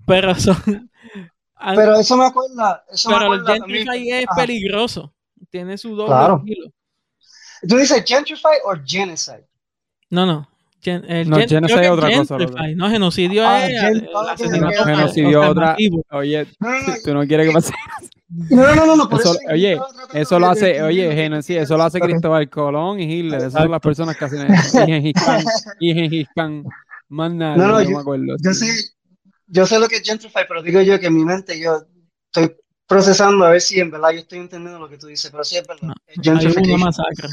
Pero 0.07 0.37
son. 0.37 0.57
Pero 1.75 1.97
eso 1.97 2.17
me 2.17 2.27
acuerda. 2.27 2.85
Eso 2.89 3.11
pero 3.11 3.31
me 3.31 3.37
el 3.39 3.45
Gentrify 3.45 4.11
es 4.11 4.27
peligroso. 4.37 5.13
Tiene 5.51 5.77
su 5.77 5.97
doble 5.97 6.13
claro. 6.13 6.45
¿Tú 7.69 7.77
dices 7.77 8.05
Gentrify 8.07 8.59
o 8.65 8.77
Genocide? 8.87 9.49
No, 10.11 10.25
no. 10.25 10.49
el 10.85 11.29
no, 11.29 11.39
genocide 11.39 11.87
es 11.87 11.91
otra 11.91 12.17
cosa. 12.17 12.37
No, 12.77 12.89
genocidio 12.89 13.45
ah, 13.45 13.67
es 13.67 13.83
el 13.83 14.09
asesinato. 14.31 14.85
Genocidio 14.85 15.51
otra. 15.51 15.77
Oye, 16.13 16.47
tú 17.05 17.15
no 17.15 17.27
quieres 17.27 17.49
que 17.49 17.53
pase. 17.53 17.75
No, 18.29 18.75
no, 18.75 18.87
no, 18.87 18.97
no. 18.97 19.19
Eso, 19.19 19.35
oye, 19.51 19.79
eso 20.13 20.39
lo 20.39 20.51
hace, 20.51 20.83
oye, 20.83 21.15
genocidio, 21.15 21.63
eso 21.63 21.77
lo 21.77 21.85
hace 21.85 21.99
Cristóbal 21.99 22.51
Colón 22.51 23.01
y 23.01 23.05
Hitler. 23.05 23.41
Esas 23.41 23.55
son 23.55 23.71
las 23.71 23.81
personas 23.81 24.17
que 24.17 24.25
hacen 24.27 24.53
eso. 24.53 24.85
Y 25.81 25.95
Gengis 25.95 26.29
Khan. 26.37 26.65
Más 27.11 27.33
nada, 27.33 27.57
no, 27.57 27.69
no, 27.69 27.83
yo, 27.83 27.91
me 27.91 28.01
acuerdo. 28.01 28.37
Yo 28.39 28.53
sé, 28.53 28.67
yo 29.47 29.65
sé 29.65 29.79
lo 29.79 29.89
que 29.89 29.97
es 29.97 30.03
Gentrify, 30.03 30.45
pero 30.47 30.63
digo 30.63 30.83
yo 30.83 31.01
que 31.01 31.07
en 31.07 31.15
mi 31.15 31.25
mente 31.25 31.59
yo 31.59 31.87
estoy 32.27 32.55
procesando 32.87 33.47
a 33.47 33.51
ver 33.51 33.63
si 33.63 33.81
en 33.81 33.91
verdad 33.91 34.11
yo 34.11 34.21
estoy 34.21 34.41
entendiendo 34.41 34.79
lo 34.79 34.91
que 34.91 34.99
tú 34.99 35.07
dices, 35.07 35.31
pero 35.31 35.43
sí 35.43 35.57
es 35.57 35.67
verdad. 35.67 35.89
No, 35.89 36.33
una 36.75 36.85
masacre. 36.85 37.29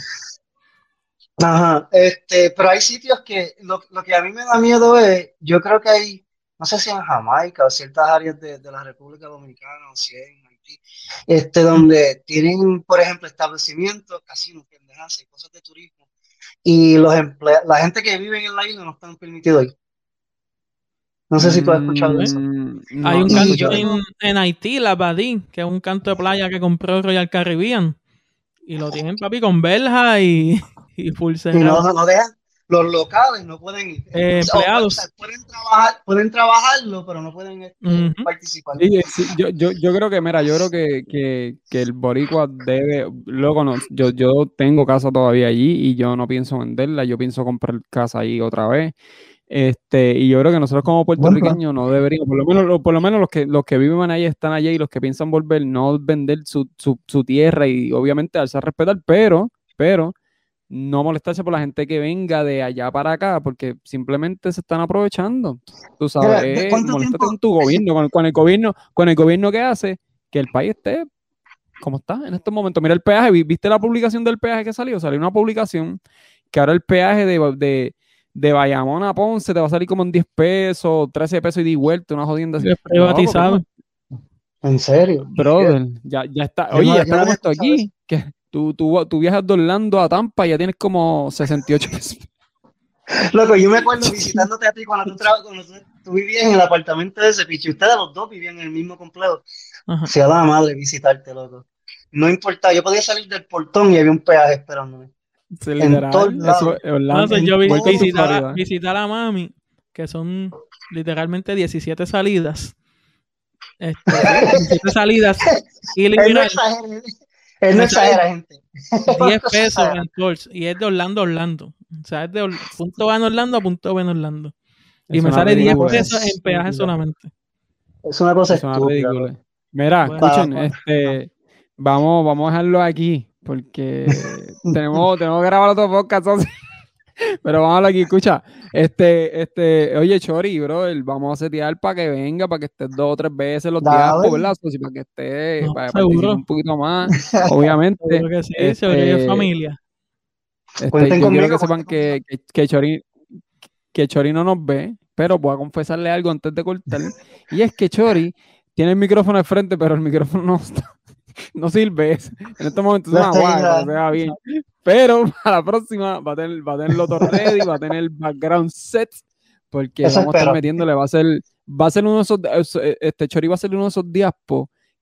Ajá, 1.44 1.90
este, 1.92 2.52
pero 2.52 2.70
hay 2.70 2.80
sitios 2.80 3.22
que 3.26 3.56
lo, 3.60 3.84
lo, 3.90 4.02
que 4.02 4.16
a 4.16 4.22
mí 4.22 4.32
me 4.32 4.46
da 4.46 4.58
miedo 4.58 4.98
es, 4.98 5.32
yo 5.42 5.60
creo 5.60 5.82
que 5.82 5.90
hay, 5.90 6.28
no 6.58 6.66
sé 6.66 6.80
si 6.80 6.90
en 6.90 7.02
Jamaica 7.02 7.66
o 7.66 7.70
ciertas 7.70 8.08
áreas 8.08 8.40
de, 8.40 8.60
de 8.60 8.72
la 8.72 8.82
República 8.86 9.28
Dominicana 9.28 9.92
o 9.92 9.96
si 9.98 10.16
en 10.16 10.55
este, 11.28 11.62
donde 11.62 12.24
tienen, 12.26 12.84
por 12.84 13.00
ejemplo, 13.00 13.28
establecimientos, 13.28 14.22
casinos, 14.26 14.66
pendejas 14.68 15.20
y 15.22 15.26
cosas 15.26 15.52
de 15.52 15.62
turismo, 15.62 16.08
y 16.64 16.98
los 16.98 17.14
la 17.66 17.78
gente 17.78 18.02
que 18.02 18.18
vive 18.18 18.46
en 18.46 18.56
la 18.56 18.68
isla 18.68 18.84
no 18.84 18.92
están 18.92 19.18
permitidos 19.18 19.64
ahí. 19.64 19.78
No 21.30 21.40
sé 21.40 21.52
si 21.52 21.62
tú 21.62 21.72
has 21.72 21.82
escuchado 21.82 22.22
eso. 22.22 22.40
Mm, 22.40 22.82
hay 23.04 23.22
un 23.22 23.30
canto 23.30 23.72
en, 24.22 24.38
Haití, 24.38 24.80
la 24.80 24.96
Badí, 24.96 25.42
que 25.52 25.62
es 25.62 25.68
un 25.68 25.80
canto 25.80 26.12
de 26.12 26.16
playa 26.16 26.50
que 26.50 26.60
compró 26.60 27.02
Royal 27.02 27.30
Caribbean. 27.30 27.98
Y 28.68 28.78
lo 28.78 28.92
tienen, 28.92 29.16
papi, 29.16 29.42
con 29.42 29.62
verja 29.62 30.20
y, 30.20 30.62
y 30.96 31.12
full 31.12 31.36
Y 31.46 31.58
no, 31.58 31.82
no 31.94 32.06
dejan, 32.06 32.36
los 32.68 32.92
locales 32.92 33.46
no 33.46 33.60
pueden 33.60 33.92
ir. 33.92 34.04
Eh, 34.14 34.42
empleados. 34.42 34.98
pueden, 35.18 35.46
trabajar, 35.46 36.02
pueden 36.06 36.32
trabajarlo, 36.32 37.06
pero 37.06 37.22
no 37.22 37.34
pueden 37.34 37.64
este, 37.64 38.14
participar. 38.24 38.78
yo, 38.80 39.50
yo, 39.50 39.72
yo, 39.72 39.94
creo 39.94 40.10
que, 40.10 40.22
mira, 40.22 40.42
yo 40.42 40.56
creo 40.56 40.70
que, 40.70 41.04
que, 41.08 41.58
que 41.70 41.82
el 41.82 41.94
boricua 41.94 42.48
debe, 42.48 43.12
luego 43.26 43.64
no, 43.64 43.76
yo, 43.90 44.10
yo 44.10 44.48
tengo 44.58 44.86
casa 44.86 45.12
todavía 45.12 45.48
allí 45.48 45.90
y 45.90 45.96
yo 45.96 46.16
no 46.16 46.28
pienso 46.28 46.60
venderla, 46.60 47.04
yo 47.04 47.18
pienso 47.18 47.46
comprar 47.46 47.82
casa 47.90 48.20
ahí 48.20 48.42
otra 48.42 48.68
vez. 48.68 48.94
Este, 49.48 50.18
y 50.18 50.28
yo 50.28 50.40
creo 50.40 50.52
que 50.52 50.60
nosotros 50.60 50.84
como 50.84 51.06
puertorriqueños 51.06 51.72
no 51.72 51.92
deberíamos, 51.92 52.28
por 52.28 52.38
lo 52.38 52.46
menos, 52.46 52.82
por 52.82 52.94
lo 52.96 53.02
menos 53.02 53.20
los 53.20 53.30
que 53.30 53.46
los 53.46 53.64
que 53.64 53.78
viven 53.78 54.10
ahí 54.10 54.26
están 54.26 54.54
allá 54.54 54.72
y 54.72 54.80
los 54.80 54.90
que 54.90 55.00
piensan 55.00 55.30
volver, 55.30 55.64
no 55.64 56.00
vender 56.00 56.40
su, 56.46 56.68
su, 56.80 57.00
su 57.06 57.24
tierra 57.24 57.68
y 57.68 57.92
obviamente 57.92 58.40
darse 58.40 58.58
a 58.58 58.62
respetar, 58.62 58.98
pero, 59.06 59.50
pero 59.78 60.14
no 60.68 61.04
molestarse 61.04 61.44
por 61.44 61.54
la 61.54 61.60
gente 61.60 61.86
que 61.86 62.00
venga 62.00 62.44
de 62.44 62.64
allá 62.64 62.92
para 62.92 63.14
acá, 63.14 63.40
porque 63.42 63.76
simplemente 63.84 64.52
se 64.52 64.62
están 64.62 64.82
aprovechando. 64.82 65.60
Tú 66.00 66.10
sabes, 66.10 66.72
molestate 66.72 67.18
con 67.18 67.38
tu 67.38 67.54
gobierno, 67.54 68.10
con, 68.10 68.26
el 68.26 68.32
gobierno, 68.32 68.74
con 68.94 69.10
el 69.10 69.16
gobierno 69.16 69.52
que 69.52 69.62
hace 69.62 69.98
que 70.32 70.40
el 70.40 70.48
país 70.48 70.72
esté 70.72 71.06
como 71.82 71.98
está 71.98 72.20
en 72.26 72.34
estos 72.34 72.54
momentos. 72.54 72.82
Mira 72.82 72.94
el 72.94 73.02
peaje, 73.02 73.44
¿viste 73.44 73.70
la 73.70 73.80
publicación 73.80 74.24
del 74.24 74.40
peaje 74.40 74.64
que 74.64 74.74
salió? 74.74 75.00
Salió 75.00 75.20
una 75.20 75.32
publicación 75.32 76.00
que 76.50 76.60
ahora 76.60 76.72
el 76.72 76.82
peaje 76.82 77.26
de 77.26 77.94
de 78.36 78.52
Bayamón 78.52 79.02
a 79.02 79.16
Ponce 79.16 79.54
te 79.54 79.60
va 79.60 79.66
a 79.66 79.70
salir 79.70 79.88
como 79.88 80.04
en 80.04 80.12
10 80.12 80.26
pesos, 80.36 81.10
13 81.12 81.42
pesos 81.42 81.62
y 81.62 81.64
di 81.64 81.76
vuelta, 81.76 82.14
una 82.14 82.26
jodienda 82.26 82.60
así. 82.60 82.68
privatizado. 82.84 83.64
¿En 84.62 84.78
serio? 84.78 85.26
Brother, 85.30 85.88
ya, 86.04 86.26
ya 86.30 86.44
está. 86.44 86.70
Oye, 86.74 86.88
ya, 86.88 87.02
está 87.04 87.20
como 87.20 87.32
esto 87.32 87.50
aquí. 87.50 87.94
Que 88.06 88.26
tú, 88.56 88.74
tú, 88.74 89.06
tú, 89.06 89.20
viajas 89.20 89.46
de 89.46 89.54
Orlando 89.54 90.00
a 90.00 90.08
Tampa 90.08 90.48
y 90.48 90.52
ya 90.52 90.58
tienes 90.58 90.78
como 90.78 91.30
68 91.30 91.90
pesos. 91.92 92.18
Loco, 93.34 93.58
yo 93.58 93.70
me 93.70 93.80
acuerdo 93.80 94.10
visitándote 94.12 94.66
a 94.66 94.72
ti 94.72 94.86
cuando 94.86 95.14
tú, 95.14 95.24
cuando 95.44 95.64
tú, 96.06 96.14
vivías 96.14 96.44
en 96.44 96.54
el 96.54 96.62
apartamento 96.62 97.20
de 97.20 97.30
ese 97.30 97.46
picho. 97.46 97.70
Ustedes 97.70 97.96
los 97.98 98.14
dos 98.14 98.30
vivían 98.30 98.56
en 98.56 98.62
el 98.62 98.70
mismo 98.70 98.98
complejo. 98.98 99.44
Se 100.06 100.22
da 100.22 100.46
madre 100.46 100.74
visitarte, 100.74 101.34
loco. 101.34 101.68
No 102.12 102.30
importa, 102.30 102.72
yo 102.72 102.82
podía 102.82 103.02
salir 103.02 103.28
del 103.28 103.46
portón 103.46 103.92
y 103.92 103.98
había 103.98 104.12
un 104.12 104.20
peaje 104.20 104.54
esperándome. 104.54 105.10
Sí, 105.60 105.74
literal. 105.74 106.38
Eso, 106.40 106.78
Orlando, 106.86 107.38
yo 107.38 107.58
visitar, 107.58 108.54
visitar 108.54 108.96
a 108.96 109.06
mami, 109.06 109.54
que 109.92 110.08
son 110.08 110.50
literalmente 110.92 111.56
17 111.56 112.06
salidas. 112.06 112.74
Este, 113.80 114.02
17 114.12 114.92
salidas. 114.92 115.38
Y 115.98 116.06
él, 116.06 116.16
él 117.70 117.78
no 117.78 117.84
exagera, 117.84 118.30
gente. 118.30 118.62
10 118.72 119.42
pesos 119.52 119.90
en. 119.94 120.36
Y 120.52 120.66
es 120.66 120.78
de 120.78 120.86
Orlando 120.86 121.22
a 121.22 121.24
Orlando. 121.24 121.68
O 121.68 122.08
sea, 122.08 122.26
es 122.26 122.32
de 122.32 122.50
punto 122.78 123.10
A 123.10 123.16
en 123.16 123.24
Orlando 123.24 123.58
a 123.58 123.62
punto 123.62 123.94
B 123.94 124.02
en 124.02 124.10
Orlando. 124.10 124.54
Y 125.08 125.22
me 125.22 125.32
sale 125.32 125.56
10 125.56 125.76
pesos 125.90 126.22
en 126.24 126.42
peaje 126.42 126.74
solamente. 126.74 127.30
Es 128.04 128.20
una 128.22 128.34
cosa 128.34 128.56
estúpida. 128.56 129.10
Mira, 129.72 130.06
escuchen, 130.06 130.58
este, 130.58 131.32
vamos, 131.76 132.26
vamos 132.26 132.48
a 132.48 132.52
dejarlo 132.52 132.82
aquí 132.82 133.28
porque 133.44 134.06
tenemos, 134.74 135.18
tenemos 135.18 135.42
que 135.42 135.46
grabar 135.46 135.70
otro 135.70 135.90
podcast. 135.90 136.28
Pero 137.44 137.62
vamos 137.62 137.74
a 137.74 137.78
hablar 137.78 137.90
aquí, 137.92 138.02
escucha. 138.02 138.44
Este, 138.74 139.42
este, 139.42 139.98
oye, 139.98 140.20
Chori, 140.20 140.60
bro, 140.60 140.84
vamos 141.04 141.34
a 141.34 141.46
setear 141.46 141.80
para 141.80 141.96
que 141.96 142.10
venga, 142.10 142.48
para 142.48 142.60
que 142.60 142.66
esté 142.66 142.88
dos 142.88 143.14
o 143.14 143.16
tres 143.16 143.36
veces 143.36 143.72
los 143.72 143.82
días, 143.82 144.14
¿verdad? 144.32 144.54
para 144.62 144.94
que 144.94 145.00
esté, 145.00 145.68
para 145.74 145.92
que 145.92 146.04
un 146.04 146.46
poquito 146.46 146.78
más, 146.78 147.10
obviamente. 147.52 148.04
que 148.08 148.44
sí, 148.44 148.54
este, 148.58 149.26
familia. 149.26 149.80
Este, 150.82 151.20
yo 151.20 151.30
quiero 151.30 151.50
que 151.50 151.58
sepan 151.58 151.86
que, 151.86 152.22
que, 152.28 152.40
que, 152.54 152.68
Chori, 152.68 153.02
que 153.94 154.08
Chori 154.08 154.34
no 154.34 154.44
nos 154.44 154.64
ve, 154.66 154.98
pero 155.16 155.40
voy 155.40 155.54
a 155.54 155.58
confesarle 155.58 156.10
algo 156.10 156.30
antes 156.30 156.54
de 156.54 156.64
cortar. 156.64 157.00
Y 157.52 157.62
es 157.62 157.74
que 157.74 157.88
Chori 157.88 158.36
tiene 158.74 158.92
el 158.92 158.98
micrófono 158.98 159.38
de 159.38 159.46
frente, 159.46 159.78
pero 159.78 159.96
el 159.96 160.02
micrófono 160.02 160.44
no 160.44 160.56
está 160.58 160.96
no 161.54 161.70
sirve. 161.70 162.18
En 162.60 162.68
este 162.68 162.82
momento 162.82 163.10
es 163.10 163.16
una 163.16 163.30
guay, 163.30 163.84
se 163.84 163.86
vea 163.86 164.12
bien. 164.12 164.34
Pero 164.86 165.24
para 165.44 165.58
la 165.58 165.64
próxima 165.64 166.20
va 166.20 166.34
a 166.34 166.36
tener, 166.36 166.66
va 166.66 166.74
a 166.74 166.78
tener 166.78 166.96
todo 166.96 167.18
ready, 167.18 167.60
va 167.68 167.76
a 167.76 167.80
tener 167.80 168.08
background 168.12 168.70
set, 168.70 169.10
porque 169.72 170.04
vamos 170.04 170.36
a 170.36 170.38
estar 170.38 170.54
metiéndole, 170.54 170.94
va 170.94 171.06
a 171.06 171.08
ser, 171.08 171.42
va 171.68 171.88
a 171.88 171.92
ser 171.92 172.06
uno 172.06 172.18
de 172.18 172.22
esos, 172.22 172.40
este 173.02 173.28
Chori 173.28 173.48
va 173.48 173.56
a 173.56 173.58
ser 173.58 173.72
uno 173.74 173.86
de 173.86 173.90
esos 173.90 174.14
días 174.14 174.32